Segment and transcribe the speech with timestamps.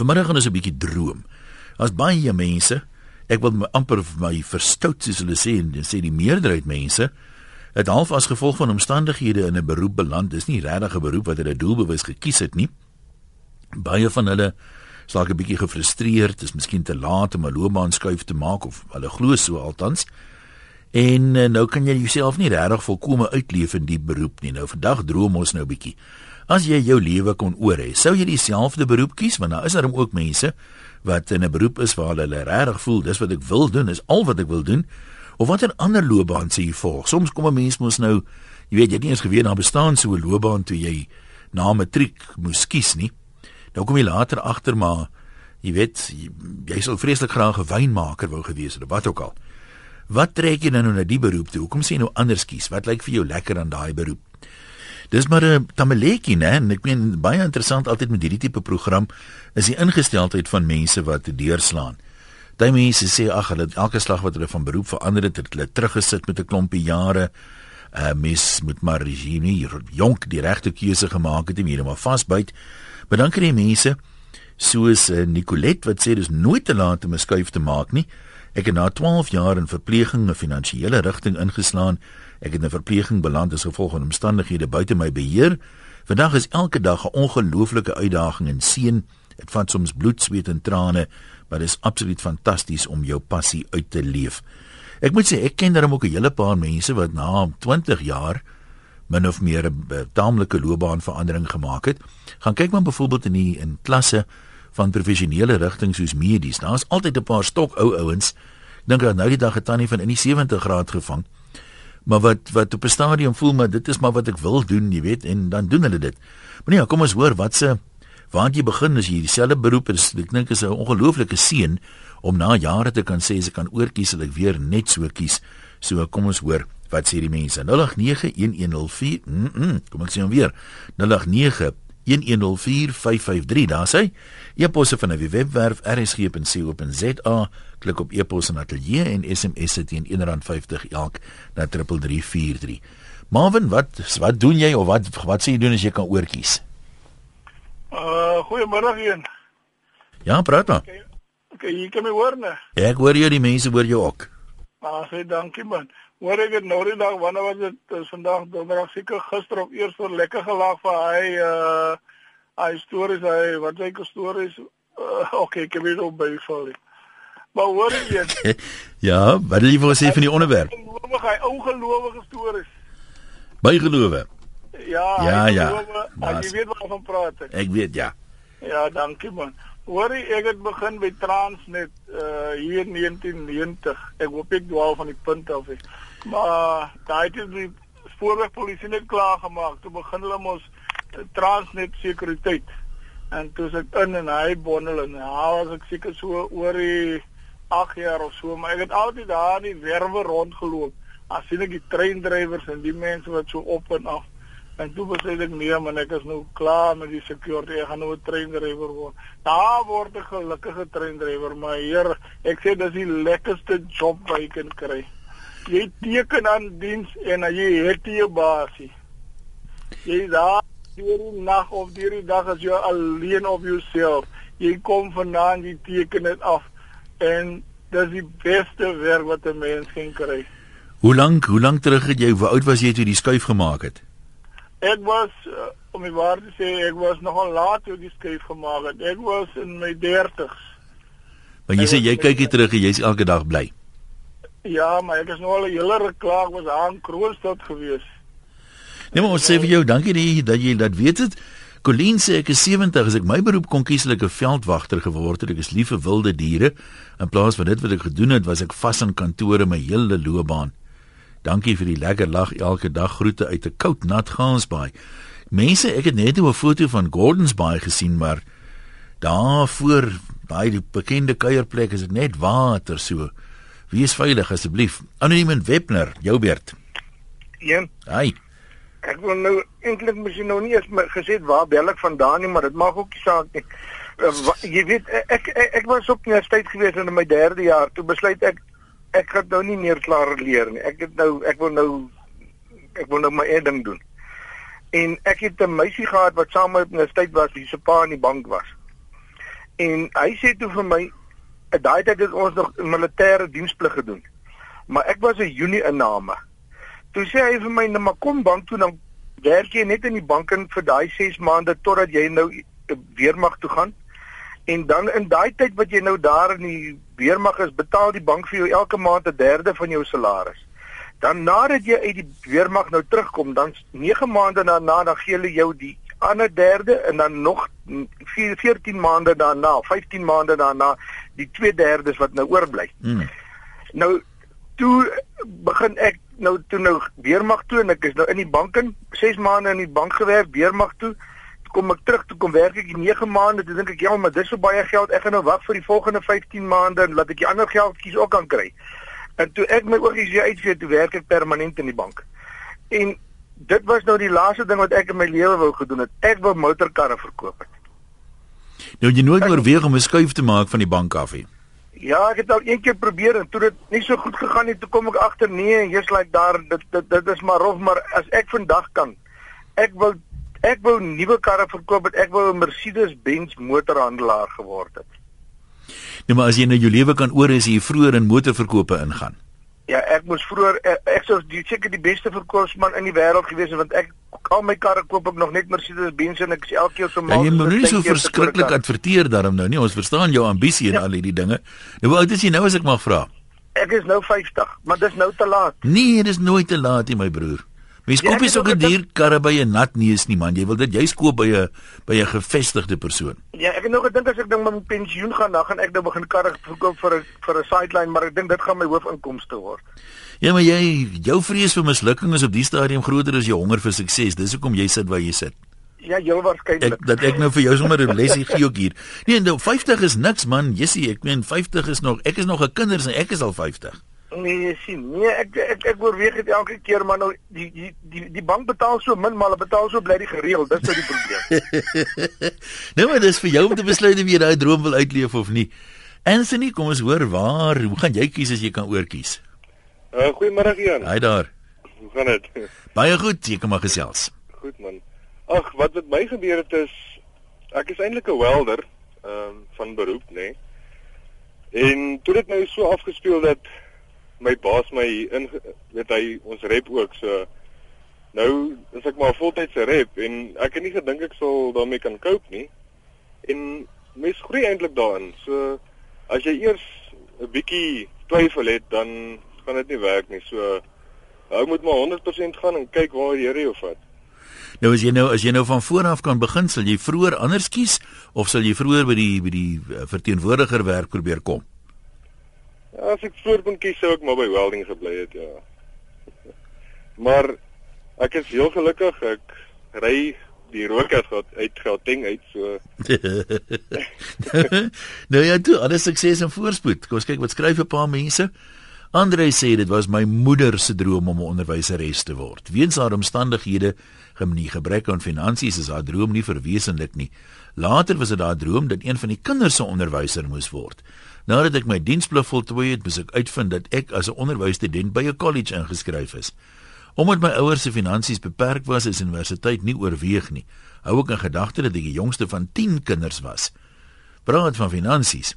[0.00, 1.24] Vanmiddag gaan ons 'n bietjie droom.
[1.76, 2.82] As baie mense,
[3.28, 7.10] ek wil my amper my verstout soos hulle sê en sê die meerderheid mense
[7.74, 10.30] het half as gevolg van omstandighede in 'n beroep beland.
[10.30, 12.68] Dis nie regtig 'n beroep wat hulle doelbewus gekies het nie.
[13.76, 14.54] Baie van hulle
[15.06, 19.08] slaag 'n bietjie gefrustreerd, dis miskien te laat om 'n loopbaanskuif te maak of hulle
[19.08, 20.06] glo so altans.
[20.90, 24.52] En uh, nou kan jy jouself nie regtig volkome uitleef in die beroep nie.
[24.52, 25.96] Nou vandag droom ons nou 'n bietjie.
[26.50, 29.36] As jy jou lewe kon oor hê, sou jy dieselfde beroep kies?
[29.38, 30.50] Want daar is daar ook mense
[31.06, 34.02] wat in 'n beroep is waar hulle regtig voel dis wat ek wil doen, is
[34.06, 34.84] al wat ek wil doen.
[35.38, 37.08] Of watter ander loopbaan sê jy volg?
[37.08, 38.24] Soms kom 'n mens mos nou,
[38.68, 41.06] jy weet, jy het nie eens geweet daar bestaan so 'n loopbaan toe jy
[41.52, 43.12] na matriek moes kies nie.
[43.74, 45.08] Nou kom jy later agter maar
[45.62, 46.14] jy weet,
[46.66, 49.34] jy, sou vreeslik graag 'n wynmaker wou gewees het, wat ook al.
[50.08, 51.60] Wat trek jy nou na die beroep toe?
[51.60, 52.68] Hoekom sê jy nou anders kies?
[52.68, 54.18] Wat lyk vir jou lekker aan daai beroep?
[55.10, 56.54] Dis maar 'n tamaletjie, né?
[56.62, 59.06] En ek meen baie interessant altyd met hierdie tipe program
[59.54, 61.96] is die ingesteldheid van mense wat deurslaan.
[62.56, 65.72] Daai mense sê ag, hulle elke slag wat hulle van beroep verander het, het hulle
[65.72, 67.30] teruggesit met 'n klompie jare.
[67.92, 72.52] Uh mis met maar regime, jonk die regte keuse gemaak het en hier maar vasbyt.
[73.08, 73.96] Maar dan kry jy mense
[74.56, 78.06] soos uh, Nicolet wat sê dis nooit te laat om 'n skuif te maak nie.
[78.52, 81.98] Ek het na 12 jaar in verpleging 'n finansiële rigting ingeslaan.
[82.40, 85.58] Ek het in verpleging beland as gevolg van omstandighede buite my beheer.
[86.08, 89.04] Vandag is elke dag 'n ongelooflike uitdaging en seën.
[89.36, 91.08] Dit vat soms bloed, sweet en trane,
[91.48, 94.42] maar dit is absoluut fantasties om jou passie uit te leef.
[95.00, 98.42] Ek moet sê ek ken darem ook 'n hele paar mense wat na 20 jaar
[99.06, 101.98] min of meer 'n taamlike loopbaanverandering gemaak het.
[102.38, 104.26] Gaan kyk maar byvoorbeeld in die in klasse
[104.70, 106.58] van professionele rigtings soos medies.
[106.58, 108.34] Daar's altyd 'n paar stok ou ouens.
[108.84, 111.24] Dink dat nou die dag 'n tannie van in die 70 graad gevang.
[112.10, 114.92] Maar wat wat op 'n stadium voel maar dit is maar wat ek wil doen,
[114.92, 116.16] jy weet, en dan doen hulle dit.
[116.64, 117.78] Maar nee, kom ons hoor wat se
[118.30, 120.14] waar jy begin as jy dieselfde beroep is.
[120.18, 121.78] Ek dink is 'n ongelooflike seën
[122.20, 125.08] om na jare te kan sê as ek kan oorkies, sal ek weer net so
[125.12, 125.40] kies.
[125.80, 127.64] So kom ons hoor wat sê die mense.
[127.64, 129.24] 08911045.
[129.26, 130.52] Mm -mm, kom ek sê hom weer.
[130.96, 134.10] 089 1104553 daar sê
[134.56, 140.88] e-posse van die webwerf rsg.co.za klik op e-pos en ateljee en SMS dit teen R1.50
[140.90, 141.20] elk
[141.56, 142.80] na 3343
[143.30, 146.60] Marvin wat wat doen jy of wat wat sê jy doen as jy kan oortjies
[147.90, 149.24] Uh goeiemôre een
[150.22, 150.84] Ja praat maar.
[150.84, 151.02] Okay,
[151.54, 154.28] okay jy kan my hoor nee Ek hoor jy die mense hoor jou ook.
[154.80, 155.88] Ah sê dankie man.
[156.20, 157.78] Hoor ek het nou die dag wanneer was dit?
[157.98, 161.96] Is vandag donderdag seker gister of eers voor lekker gelaag vir hy uh
[162.60, 166.70] hy stories hy wat sy stories uh, okay ek weet op by val.
[167.52, 168.54] Maar hoor jy
[169.10, 170.70] Ja, wat wil jy vir sê van die onderwerp?
[170.70, 172.68] Gelowig hy ongelowige stories.
[173.64, 174.26] Bygelowe.
[174.86, 175.66] Ja, ja, ja.
[176.40, 177.56] Jy weet waarvan praat ek.
[177.64, 178.12] Ek weet ja.
[178.62, 179.50] Ja, dankie man.
[179.88, 184.04] Hoor ek het begin by Transnet uh hier in 1990.
[184.22, 185.66] Ek hoop ek dwaal van die punt af.
[185.66, 185.78] He.
[186.30, 187.66] Maar daai het die
[188.14, 189.80] spoorwegpolisie net klaar gemaak.
[189.82, 190.62] Toe begin hulle mos
[191.16, 192.76] eh, Transnet sekuriteit.
[193.34, 197.18] En toe ek in en hy bondel en ja, was ek seker so oor die
[197.76, 200.94] 8 jaar of so, maar ek het altyd daar in die werwe rondgeloop.
[201.30, 204.26] As sien ek die treindrywers en die mense wat so op en af.
[204.80, 207.78] En toe besluit ek nee, man, ek is nou klaar met die security.
[207.82, 209.14] Ek gaan nou 'n treindrywer word.
[209.44, 214.48] Daar word 'n gelukkige treindrywer, maar hier, ek sê dis die lekkerste job wat jy
[214.48, 215.06] kan kry
[215.68, 218.90] jy teken aan diens en jy het jy basie.
[220.08, 220.62] Jy daar
[220.96, 224.26] deur die nag of deur die dag as jy alleen op jouself.
[224.60, 226.66] Jy kom vandaan, jy teken dit af
[227.20, 227.60] en
[227.94, 230.46] dis die beste werk wat 'n mens kan kry.
[231.00, 233.82] Hoe lank, hoe lank terug het jy, hoe oud was jy toe die skuif gemaak
[233.82, 234.02] het?
[234.80, 238.42] Ek was uh, om die waarheid te sê, ek was nogal laat toe die skuif
[238.42, 239.00] gemaak het.
[239.00, 240.60] Ek was in my 30's.
[241.66, 243.72] Maar jy sê jy kyk hier terug en jy's elke dag bly.
[244.62, 248.04] Ja, maar ek is nou al 'n hele ruk klaar was aan Kroonstad gewees.
[249.12, 251.36] Nee, maar ons sê vir jou dankie die, dat jy dat weet het.
[251.82, 255.00] Colleen sê ek is 70 as ek my beroep kon kies het ek 'n veldwagter
[255.00, 255.50] geword het.
[255.50, 256.74] Ek is lief vir wilde diere.
[257.18, 260.18] In plaas van dit wat ek gedoen het, was ek vas in kantore my hele
[260.18, 260.72] loopbaan.
[261.42, 264.92] Dankie vir die lekker lag elke dag groete uit 'n koud nat Gansbaai.
[265.48, 268.42] Mense, ek het net 'n foto van Gordons Bay gesien, maar
[269.20, 270.12] daar voor
[270.46, 273.30] daai bekende kuierplek is dit net water so.
[273.88, 275.02] Wees veilig asseblief.
[275.18, 276.74] Anoniem en Webner, jou beurt.
[277.58, 277.86] Ja.
[278.06, 278.34] Hi.
[279.00, 282.66] Ek wil nou eintlik mos nou nie eens gesê waar bel ek vandaan nie, maar
[282.68, 283.64] dit maak ook nie saak nie.
[284.20, 287.88] Uh, jy weet ek, ek ek was op universiteit gewees in my 3de jaar.
[287.96, 288.60] Toe besluit ek
[289.16, 290.82] ek gaan nou nie meer klaar leer nie.
[290.84, 291.88] Ek het nou ek wil nou
[293.00, 294.00] ek wil nou my eie ding doen.
[294.92, 298.02] En ek het 'n meisie gehad wat saam met my universiteit was, wie se pa
[298.02, 298.68] in die bank was.
[299.76, 301.12] En hy sê toe vir my,
[301.72, 304.24] "In daai tyd het ons nog militêre diensplig gedoen."
[304.86, 306.36] Maar ek was 'n Junie inname.
[307.12, 308.98] Toe sê hy vir my, "Nou maar kom bank toe dan
[309.42, 312.50] werk jy net in die bank in vir daai 6 maande totdat jy nou
[313.14, 313.94] weermag toe gaan."
[314.64, 318.22] En dan in daai tyd wat jy nou daar in die weermag is, betaal die
[318.22, 320.66] bank vir jou elke maand 'n derde van jou salaris.
[321.18, 325.52] Dan nadat jy uit die weermag nou terugkom, dan 9 maande daarna dan gee hulle
[325.52, 327.68] jou die ander derde en dan nog
[328.24, 330.96] 4, 14 maande daarna, 15 maande daarna
[331.34, 332.90] die 2 derdes wat nou oorbly.
[333.00, 333.28] Hmm.
[333.92, 334.22] Nou
[334.74, 338.76] toe begin ek nou toe nou weermag toe en ek is nou in die bank
[338.80, 341.14] in 6 maande in die bank gewerk, weermag toe
[341.70, 344.48] kom ek terug toe kom werk ek 9 maande toe dink ek ja maar dis
[344.50, 347.42] so baie geld ek gaan nou wag vir die volgende 15 maande en laat ek
[347.42, 348.70] die ander geldjies ook kan kry.
[349.40, 352.24] En toe ek my oogies weer uitvee toe werk ek permanent in die bank.
[352.90, 353.14] En
[353.70, 356.12] dit was nou die laaste ding wat ek in my lewe wou gedoen het.
[356.26, 357.78] Ek wou motorkarre verkoop het.
[359.04, 361.46] Nou jy nooit oorweeg om 'n skuif te maak van die bank af nie.
[362.00, 364.76] Ja, ek het al een keer probeer en toe dit nie so goed gegaan nie,
[364.78, 368.00] toe kom ek agter nee, jy's like daar dit, dit dit is maar rof, maar
[368.16, 369.12] as ek vandag kan
[369.80, 370.16] ek wil
[370.66, 375.10] ek wou nuwe karre verkoop het ek wou 'n Mercedes-Benz motorhandelaar geword het.
[376.26, 379.36] Nee, maar as jy nou jou lewe kan oor as jy vroeër in motorverkope ingaan.
[379.90, 383.48] Ja, ek moes vroeër ek, ek sou die seker die beste verkoopsman in die wêreld
[383.50, 384.12] gewees het want ek
[384.54, 387.40] al my karre koop ek nog net Mercedes-Benz en ek is elke keer so mal.
[387.40, 389.80] Ja, jy moet nie so verskriklik adverteer daarom nou nie.
[389.82, 391.04] Ons verstaan jou ambisie en ja.
[391.08, 391.58] al hierdie dinge.
[392.04, 393.24] Nou hoe oud is jy nou as ek mag vra?
[393.78, 395.76] Ek is nou 50, maar dis nou te laat.
[395.86, 397.62] Nee, dis nooit te laat nie, my broer.
[398.06, 400.54] Mens koop nie so 'n duur karre by 'n nat neus nie man.
[400.54, 401.68] Jy wil dit juist koop by 'n
[402.06, 403.36] by 'n gevestigde persoon.
[403.52, 406.02] Ja, ek het nou gedink as ek ding met pensioen gaan, dan gaan ek nou
[406.02, 409.56] begin karre verkoop vir 'n vir 'n sideline, maar ek dink dit gaan my hoofinkomste
[409.56, 409.82] word.
[410.40, 413.80] Ja, maar jy jou vrees vir mislukking is op die stadium groter as jou honger
[413.80, 414.34] vir sukses.
[414.34, 415.52] Dis hoekom jy sit waar jy sit.
[416.00, 416.94] Ja, heel waarskynlik.
[416.96, 418.92] Ek dat ek nou vir jou sommer 'n lesie gee ook hier.
[419.26, 420.72] Nee, nou 50 is niks man.
[420.74, 423.52] Jessie, ek meen 50 is nog ek is nog 'n kinders en ek is al
[423.52, 424.00] 50.
[424.36, 425.00] Nee, sien.
[425.10, 428.68] Nee, ek ek ek oorweeg dit elke keer maar nou die die die die bank
[428.68, 430.70] betaal so min, maar hulle betaal so bly die gereeld.
[430.70, 431.42] Dis nou die probleem.
[433.00, 435.50] nou maar dis vir jou om te besluit of jy daai droom wil uitleef of
[435.50, 435.66] nie.
[436.22, 439.40] Anthony, kom ons hoor waar, hoe gaan jy kies as jy kan oorkies?
[440.14, 441.06] Uh, Goeiemôre Ian.
[441.08, 441.50] Hi daar.
[441.98, 442.48] Hoe gaan dit?
[442.98, 444.28] Baie goed, jy kan maar gesels.
[444.62, 445.02] Goed man.
[445.50, 446.94] Ag, wat met my gebeur het is
[447.74, 448.86] ek is eintlik 'n welder,
[449.26, 450.50] ehm um, van beroep, nê.
[450.54, 450.58] Nee.
[451.70, 453.58] En toe dit nou so afgespeel dat
[454.40, 455.48] my baas my in
[455.92, 457.44] weet hy ons rep ook so
[458.36, 458.50] nou
[458.96, 462.46] is ek maar voltydse rep en ek het nie gedink ek sal daarmee kan cope
[462.54, 462.68] nie.
[463.50, 465.78] En mens groei eintlik daarin so
[466.30, 466.84] as jy eers
[467.40, 470.40] 'n bietjie twyfel het dan gaan dit nie werk nie.
[470.48, 470.80] So
[471.50, 473.98] ou moet maar 100% gaan en kyk waar die Here jou vat.
[474.80, 477.36] Nou as jy nou as jy nou van voor af kan begin, sal jy vroeër
[477.36, 477.98] anders kies
[478.32, 481.64] of sal jy vroeër by die by die eh, verteenwoordiger werk probeer kom?
[483.00, 486.52] As ek voor kon kies sou ek maar by welding gebly het, ja.
[487.16, 487.54] Maar
[488.20, 489.56] ek is heel gelukkig ek
[490.04, 490.34] ry
[490.74, 492.78] die rookers uit uit Gauteng uit so.
[495.32, 497.08] nou ja, toe, alles sukses en voorspoed.
[497.08, 498.50] Kom ons kyk wat skryf 'n paar mense.
[499.10, 502.70] Andre sê dit was my moeder se droom om 'n onderwyseres te word.
[502.70, 503.94] Weens haar omstandighede,
[504.34, 507.30] gemnie gebrek aan finansies, is haar droom nie verwesenlik nie.
[507.74, 511.02] Later was dit haar droom dat een van die kinders se onderwyser moes word.
[511.46, 515.24] Nadat ek my diensplig voltooi het, moes ek uitvind dat ek as 'n onderwysstudent by
[515.24, 516.52] 'n kollege ingeskryf is.
[517.14, 520.66] Omdat my ouers se finansies beperk was, is universiteit nie oorweeg nie.
[521.02, 523.72] Hou ek in gedagte dat ek die jongste van 10 kinders was.
[524.44, 525.56] Praat van finansies.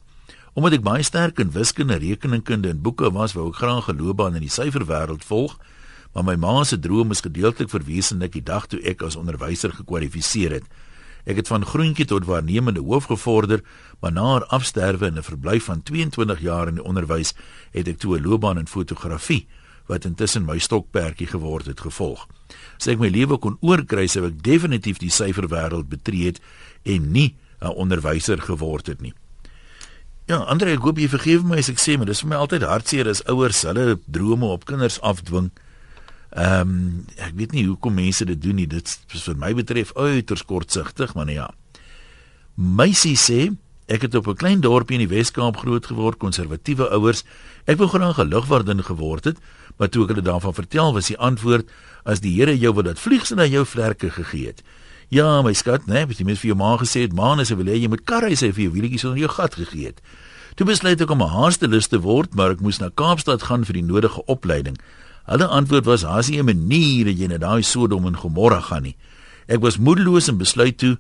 [0.54, 4.36] Omdat ek baie sterk in wiskunde, rekeningkunde en boeke was, wou ek graag 'n loopbaan
[4.36, 5.58] in die syferwêreld volg,
[6.14, 10.52] maar my ma se droom is gedeeltelik verwesenlik die dag toe ek as onderwyser gekwalifiseer
[10.52, 10.64] het.
[11.24, 13.64] Ek het van groentjie tot waarnemende hoof gevorder,
[14.02, 17.34] maar na haar afsterwe en 'n verblyf van 22 jaar in die onderwys,
[17.72, 19.48] het ek toe 'n loopbaan in fotografie
[19.88, 22.28] wat intussen my stokperdjie geword het gevolg.
[22.78, 26.42] As ek my lewe kon oorkry, sou ek definitief die syferwêreld betree het
[26.84, 29.14] en nie 'n onderwyser geword het nie.
[30.26, 32.62] Ja, Andre, ek hoop jy vergewe my as ek sê, maar dis vir my altyd
[32.62, 35.52] hartseer as ouers hulle drome op kinders afdwing.
[36.34, 38.68] Ehm um, ek weet nie hoekom mense dit doen nie.
[38.68, 41.52] Dit is vir my betref uiters kortsigtig, maar nee ja.
[42.56, 43.52] Meisie sê
[43.86, 47.24] ek het op 'n klein dorpie in die Wes-Kaap groot geword, konservatiewe ouers.
[47.66, 49.38] Ek wou graag 'n lugwagdin geword het,
[49.78, 51.70] maar toe ek hulle daarvan vertel, was die antwoord
[52.04, 54.64] as die Here jou wil dat vliegs na jou vlerke gegee het.
[55.10, 57.56] Ja, my skat, nee, het jy mens vir jou ma gesê het, "Ma, as jy
[57.56, 60.02] wil hê jy moet karre hê vir jou wielietjies onder jou gat gegee het."
[60.56, 63.74] Toe besluit ek om 'n haastelus te word, maar ek moes na Kaapstad gaan vir
[63.74, 64.78] die nodige opleiding.
[65.26, 68.84] Hulle antwoord was: "Haas nie 'n manier dat jy na daai Sodom en Gomorra gaan
[68.84, 68.96] nie."
[69.48, 70.98] Ek was moedeloos en besluit toe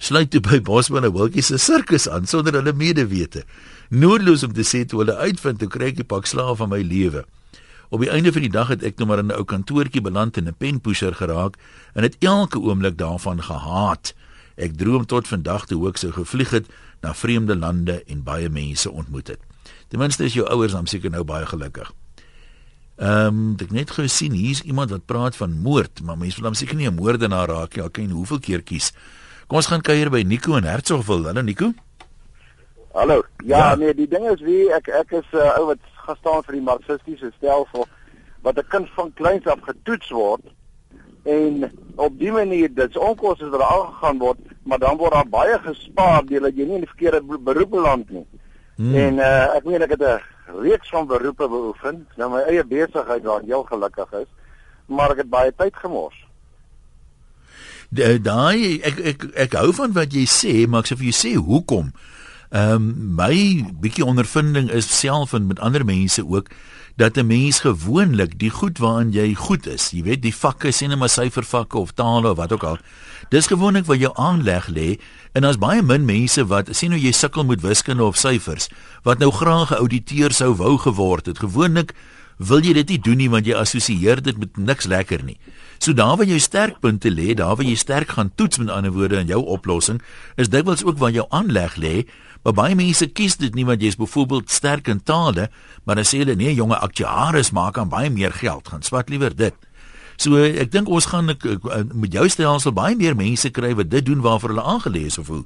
[0.00, 3.44] sluit toe by Bosman en Wilkie se sirkus aan sonder hulle medewete.
[3.90, 6.80] Noodloos om te sê toe hulle uitvind hoe kry ek die pak slaaf van my
[6.80, 7.24] lewe.
[7.90, 10.36] Op die einde van die dag het ek nou maar in 'n ou kantoortjie beland
[10.36, 11.58] en 'n penpusher geraak
[11.94, 14.14] en het elke oomblik daarvan gehaat.
[14.56, 16.66] Ek droom tot vandag toe ek sou gevlieg het
[17.02, 19.40] na vreemde lande en baie mense ontmoet het.
[19.88, 21.92] Ten minste is jou ouers dan seker nou baie gelukkig.
[23.00, 26.56] Ehm, um, ek net gesien hier's iemand wat praat van moord, maar mense wil hom
[26.58, 27.84] seker nie 'n moordenaar raak nie.
[27.84, 28.92] Ek ken hoeveel keer kies.
[29.46, 31.24] Kom ons gaan kuier by Nico in Hertsgville.
[31.24, 31.72] Hallo Nico.
[32.92, 33.22] Hallo.
[33.44, 36.42] Ja, ja, nee, die ding is wie ek ek is 'n uh, ou wat gestaan
[36.42, 37.86] vir die marxistiese stelsel
[38.42, 40.44] wat 'n kind van kleins af getoets word
[41.24, 46.24] en op die manier dit's onkoste wat aangegaan word, maar dan word daar baie gespaar
[46.26, 48.26] deurdat jy nie in die verkeerde beroep beland nie.
[48.76, 48.94] Hmm.
[48.94, 50.20] En uh, ek meen ek het 'n
[50.62, 54.30] reeks van beroepe beoefen, nou my eie besigheid waar ek heel gelukkig is,
[54.86, 56.16] maar ek het baie tyd gemors.
[57.90, 61.32] Daai ek ek ek hou van wat jy sê, maar ek sê vir jou sê
[61.34, 61.90] hoekom?
[62.50, 66.48] Ehm um, my bietjie ondervinding is self en met ander mense ook
[66.96, 70.98] dat 'n mens gewoonlik die goed waarin jy goed is, jy weet die vakke sien
[70.98, 72.78] maar syfervakke of tale of wat ook al.
[73.28, 74.98] Dis gewoonlik wat jou aanleg lê
[75.32, 78.68] en daar's baie min mense wat sien hoe jy sukkel met wiskunde of syfers
[79.02, 81.38] wat nou graag 'n ouditeur sou wou geword het.
[81.38, 81.94] Gewoonlik
[82.36, 85.38] wil jy dit nie doen nie want jy assosieer dit met niks lekker nie.
[85.78, 89.16] So daar waar jou sterkpunte lê, daar waar jy sterk gaan toets met ander woorde
[89.16, 90.02] in jou oplossing,
[90.36, 91.94] is dikwels ook waar jou aanleg lê
[92.42, 95.50] Maar baie mense kies dit nie want jy's byvoorbeeld sterk in tale,
[95.84, 99.36] maar dan sê hulle nee, jonge aktuaris maak aan baie meer geld, gaan swat liewer
[99.36, 99.56] dit.
[100.20, 103.92] So ek dink ons gaan ek, ek, met jou stelsel baie meer mense kry wat
[103.92, 105.44] dit doen waarvoor hulle aangelees of hoe.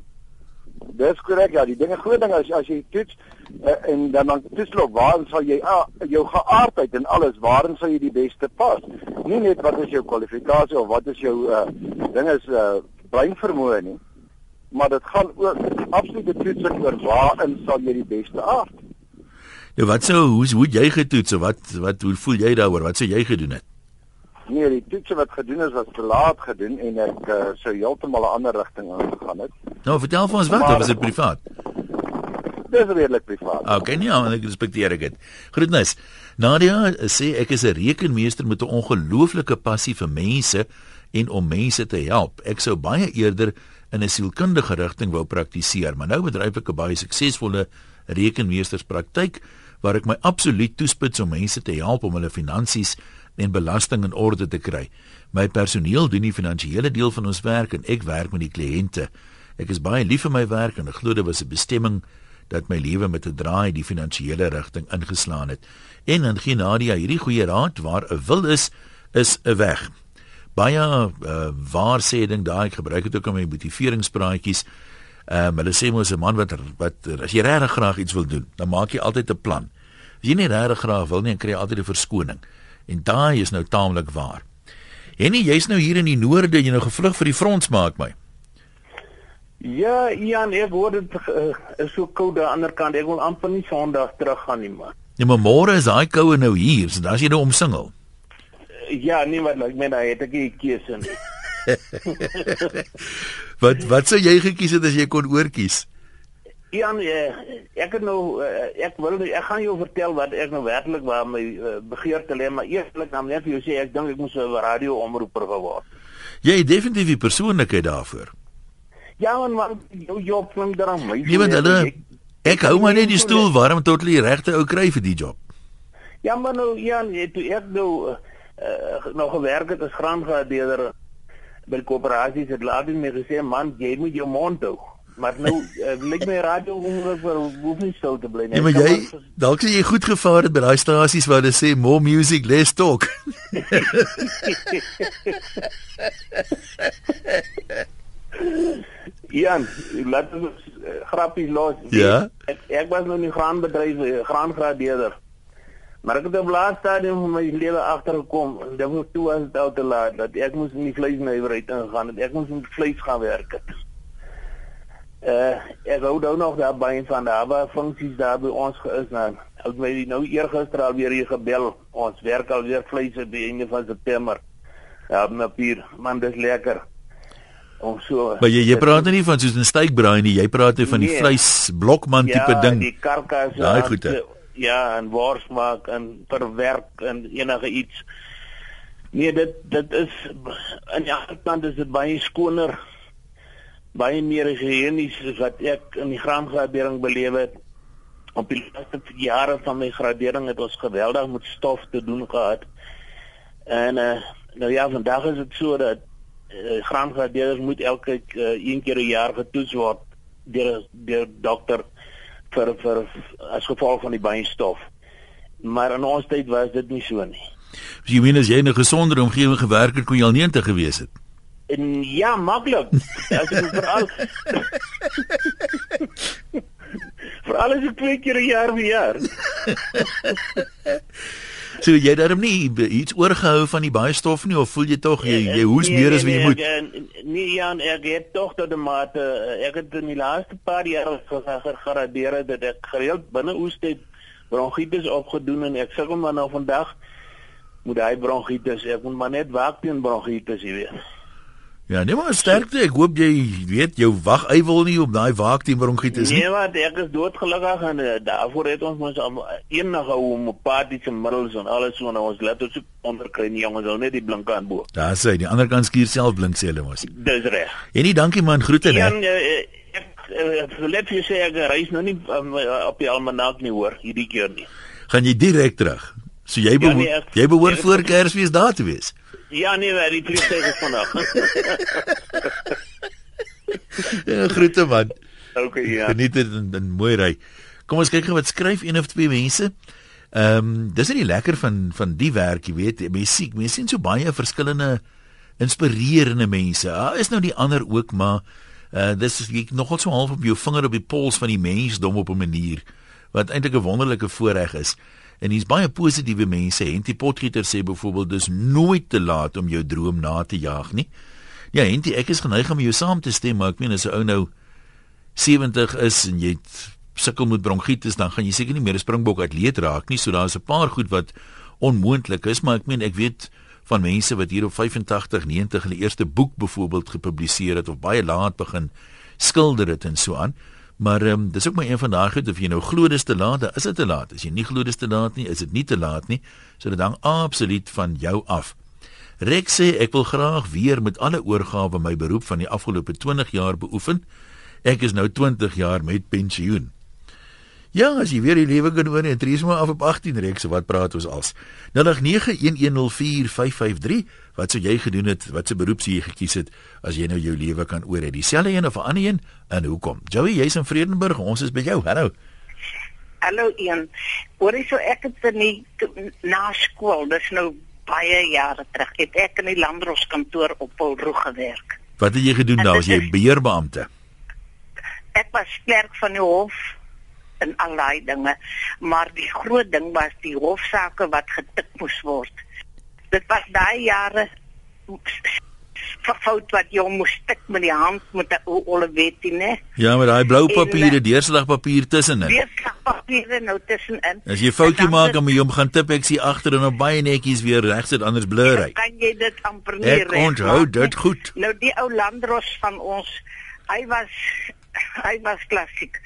[0.94, 3.18] Dis korrek ja, die dinge groot ding is as jy toets
[3.64, 7.90] uh, en dan dan toetsloop waarin sal jy uh, jou geaardheid en alles waarin sal
[7.90, 8.82] jy die beste pas.
[9.26, 11.66] Nie net wat is jou kwalifikasie of wat is jou uh,
[12.14, 12.78] ding is uh,
[13.10, 13.98] breinvermoë nie
[14.74, 15.56] maar dit gaan ook
[15.90, 18.74] absolute toetsing oor waarin sal jy die beste aard.
[19.74, 22.86] Nou wat sou hoe hoe jy getoets of wat wat hoe voel jy daaroor?
[22.90, 23.64] Wat sou jy gedoen het?
[24.48, 28.26] Nee, die toets wat gedoen is was te laat gedoen en ek uh, sou heeltemal
[28.26, 29.54] 'n ander rigting aangegaan het.
[29.84, 31.38] Nou vertel vir ons wat, maar, of is dit privaat?
[32.74, 33.62] Dis redelik privaat.
[33.76, 35.14] Okay, nee, ja, ek respekteer dit.
[35.54, 35.94] Groetnis.
[36.36, 40.66] Nadia sê ek is 'n rekenmeester met 'n ongelooflike passie vir mense
[41.12, 42.40] en om mense te help.
[42.44, 43.54] Ek sou baie eerder
[43.94, 47.68] in 'n sielkundige rigting wou praktiseer, maar nou bedryf ek 'n baie suksesvolle
[48.06, 49.40] rekenmeesterspraktyk
[49.80, 52.96] waar ek my absoluut toespits om mense te help om hulle finansies
[53.36, 54.90] en belasting in orde te kry.
[55.30, 59.08] My personeel doen die finansiële deel van ons werk en ek werk met die kliënte.
[59.58, 62.02] Ek is baie lief vir my werk en ek glo dit was 'n bestemming
[62.48, 65.66] dat my lewe met 'n draai die finansiële rigting ingeslaan het.
[66.04, 68.70] En dan gee Nadia hierdie goeie raad waar 'n wil is,
[69.12, 69.90] is 'n weg
[70.54, 74.64] baie uh, waar sê ding daai ek gebruik dit ook in my motiveringspraatjies.
[75.24, 78.26] Ehm um, hulle sê mos 'n man wat wat as jy regtig graag iets wil
[78.26, 79.70] doen, dan maak jy altyd 'n plan.
[80.22, 82.40] As jy nie regtig graag wil nie, dan kry jy altyd 'n verskoning.
[82.86, 84.42] En daai is nou taamlik waar.
[85.18, 87.98] En nie jy's nou hier in die noorde, jy nou gevlug vir die front maak
[87.98, 88.14] my.
[89.64, 92.96] Ja, Ian, ek hoor dit uh, is so koud aan die ander kant.
[92.98, 94.92] Ek wil amper nie Sondag terug gaan nie, man.
[95.16, 97.92] Ja, maar môre is daai koue nou hier, so dan as jy nou omsingel.
[98.88, 101.16] Ja, nee, maar ek meen hy het ek nie keuse nie.
[103.64, 105.84] wat wat sou jy gekies het as jy kon oorkies?
[106.74, 107.30] Ja, nee,
[107.78, 111.26] ek het nou eh, ek wil ek gaan jou vertel wat ek nou werklik waar
[111.28, 114.34] my uh, begeerte lê, maar eerlik dan net vir jou sê ek dink ek moes
[114.34, 115.86] 'n radio omroeper geword.
[116.42, 118.34] Jy het definitief die persoonlikheid daarvoor.
[119.22, 121.22] Ja, man, man jou job klink dan my.
[121.22, 121.94] Jy weet hulle
[122.44, 125.38] ek hou maar net die stoel warm tot jy regte ou kry vir die job.
[126.26, 128.16] Ja, maar nou ja, ek nou
[128.62, 130.92] uh, uh, nog gewerk het as graangehadeerder
[131.66, 134.76] by koöperasies het laat my gesê man jy moet jou mond hou
[135.16, 138.56] maar nou uh, lyk my radio ongeveer vir hoef nie stil te bly nie.
[138.58, 139.08] Ja, maar jy
[139.40, 142.74] dalk sê jy goed gevaar het by daai stasies waar hulle sê more music less
[142.74, 143.02] talk.
[149.34, 149.62] Ian,
[150.10, 150.52] laat ons uh,
[151.10, 151.76] grappies los.
[151.94, 152.28] Ja.
[152.50, 153.96] Ek, ek was nou in die graanbedryf,
[154.28, 155.12] graangradeerder.
[156.04, 159.44] Maar ek het op laaste stadium van my lewe agtergekom en dit was toe as
[159.46, 162.66] dit al te laat dat ek moes in die vleisnywerheid ingaan en ek moes met
[162.76, 163.56] vleis gaan werk.
[163.56, 163.72] Het.
[165.24, 169.08] Uh ek wou dan nog daar by van daar waar funksies daar by ons geis
[169.16, 169.30] nou.
[169.64, 171.70] Ek weet nou eergister al weer hier gebel.
[171.90, 174.42] Ons werk al weer vleis die einde van September.
[175.08, 175.56] Ja, maar
[175.96, 176.84] man dis lekker.
[177.80, 181.00] Om so Maar jy jy praat nie van soos 'n steakbraai nie, jy praat van
[181.00, 182.74] die nee, vleisblokman tipe ja, ding.
[182.74, 183.56] Ja, die karkas.
[183.56, 188.04] Daai goeie ja, en wors maak en verwerk en enige iets.
[189.10, 190.14] Nee, dit dit is
[190.96, 192.78] in die ander kant is dit baie skoner.
[193.94, 197.52] baie meer higienies as wat ek in die graangradering beleef het.
[198.34, 202.64] Op die laaste jare van my gradering het ons geweldig met stof te doen gehad.
[203.70, 204.18] En uh,
[204.58, 206.02] nou ja, vandag is dit so dat
[206.50, 210.02] uh, graangradeerders moet elke uh, een keer 'n jaar getoets word
[210.44, 211.84] deur deur dokter
[212.54, 213.06] vir vir
[213.50, 214.78] as gevolg van die bynstof.
[215.62, 217.42] Maar in ons tyd was dit nie so nie.
[218.04, 220.64] As jy meen as jy in 'n gesonder omgewing gewerk het, kon jy al 90
[220.64, 221.10] gewees het.
[221.66, 222.88] En ja, maklik.
[223.30, 224.08] As jy veral
[227.44, 229.14] Veral as ek twee keer 'n jaar weer.
[231.84, 235.24] So jy daarom nie iets oorgehou van die baie stof nie of voel jy tog
[235.28, 236.60] jy jy hoes Nee, meer nee, as wat jy nee, moet?
[236.60, 240.56] ek, Nee, Jan, ek het tog tot 'n mate eh, ek het in die laaste
[240.64, 241.20] paar jaar
[241.84, 244.00] geradeer dat ek gereeld binne oestyd
[244.48, 246.96] bronkietes opgedoen en ek sukkel maar nou vandag
[247.84, 251.13] moet hy bronkietes ek moet maar net waak teen bronkietes jy weet.
[251.86, 252.78] Ja, nee maar sterkte.
[252.80, 253.28] Ek hoop jy
[253.68, 256.38] weet jou wag eiwel nie op daai waakteam bronkietis nie.
[256.40, 260.48] Nee, want ek is doodgelukkig en uh, daarvoor het ons mos al enige hoe om
[260.54, 264.22] apatiese middels en alles so nou ons laat ons onderkry nie jongens ou net die
[264.24, 264.86] blink aan bo.
[264.96, 267.04] Daar sê die ander kant skuur self blink sê hulle mos.
[267.28, 267.74] Dis reg.
[267.92, 269.20] En nie dankie man, groete Ja, net.
[269.20, 270.08] nee, ek
[270.64, 272.54] ek let jou sê ek reis nou nie um,
[272.88, 274.64] op die almanak nie hoor hierdie keer nie.
[275.12, 276.14] Gaan jy direk terug?
[276.48, 279.12] So jy Ja, behoort nee, ek- jy behoort voor Kersfees daar te wees.
[279.54, 281.14] Ja nee, maar die vliegtuig is vandag.
[284.26, 285.12] Ja, groete man.
[285.54, 286.06] okay, ja.
[286.10, 287.30] Geniet dit en, en mooi ry.
[287.86, 289.70] Kom ons kyk gou wat skryf een of twee mense.
[290.34, 293.88] Ehm um, dis net die lekker van van die werk, jy weet, sien mense sien
[293.90, 294.98] so baie verskillende
[295.62, 296.88] inspirerende mense.
[296.90, 298.42] Daar is nou die ander ook, maar
[298.90, 301.58] uh dis is jy nogal so half op jou vinger op die pols van die
[301.58, 302.82] mensdom op 'n manier
[303.30, 304.96] wat eintlik 'n wonderlike voorreg is.
[305.44, 306.86] En hier's baie positiewe mense.
[306.88, 311.04] Henty Potgieter sê byvoorbeeld dis nooit te laat om jou droom na te jaag nie.
[311.76, 314.14] Ja, Henty, ek is geneig om jou saam te stem, maar ek meen as 'n
[314.14, 314.48] ou nou
[315.34, 316.56] 70 is en jy
[317.14, 320.18] sukkel met bronkietis, dan gaan jy seker nie meer 'n springbok atleet raak nie.
[320.18, 321.32] So daar's 'n paar goed wat
[321.80, 323.50] onmoontlik is, maar ek meen ek weet
[323.84, 328.24] van mense wat hier op 85, 90 hulle eerste boek byvoorbeeld gepubliseer het of baie
[328.24, 328.90] laat begin
[329.36, 330.54] skilder dit en so aan.
[330.96, 333.22] Maar ehm um, dis ook maar een van daai goed of jy nou glo dis
[333.22, 334.32] te laat, is dit te laat.
[334.32, 336.40] As jy nie glo dis te laat nie, is dit nie te laat nie.
[336.78, 338.76] So dit hang absoluut van jou af.
[339.38, 343.50] Rex sê ek wil graag weer met alle oorgawe my beroep van die afgelope 20
[343.50, 344.22] jaar beoefen.
[344.82, 346.92] Ek is nou 20 jaar met pensioen.
[347.94, 350.64] Ja, as jy weer die lewe kan oor en tree maar af op 18 Rex,
[350.64, 351.52] so wat praat ons als?
[351.94, 354.24] 0891104553.
[354.58, 355.46] Wat sou jy gedoen het?
[355.54, 356.74] Wat se beroep sou jy gekies het
[357.06, 358.34] as jy nou jou lewe kan oor het?
[358.34, 359.38] Dieselfde een of 'n ander een?
[359.68, 360.20] En hoekom?
[360.24, 361.38] Joey, jy's in Vredenburg.
[361.38, 362.02] Ons is by jou.
[362.04, 362.30] Hallo.
[363.38, 364.10] Hallo een.
[364.58, 365.84] Hoorie so ek het in die
[366.42, 372.00] na skool, dis nou baie jare terug, het ek in die landdroskantoor op Paulroeg gewerk.
[372.18, 372.94] Wat het jy gedoen daar?
[372.94, 374.08] Was jy beheerbeampte?
[375.32, 376.72] Ek was klerk van die hof
[377.64, 378.56] en al daai dinge,
[379.00, 382.64] maar die groot ding was die hofsaake wat getik moes word.
[383.34, 384.48] Dit was daai jare
[386.24, 389.80] fout wat jy moes tik met die hand met 'n olle wetie, né?
[389.96, 392.48] Ja, met daai blou papiere, eh, deurslagpapier tussenin.
[392.48, 394.40] Weerslagpapiere nou tussenin.
[394.46, 396.96] As jy foutjie maak, dan moet jy hom gaan tip ek sien agter en op
[396.96, 398.92] baie netjies weer reg sit anders blur hy.
[398.92, 401.52] kan jy dit amper nie Ek reg onthou maak dit goed.
[401.54, 403.28] Nou die ou landros van ons,
[403.88, 404.30] hy was
[405.26, 406.20] hy was klassiek.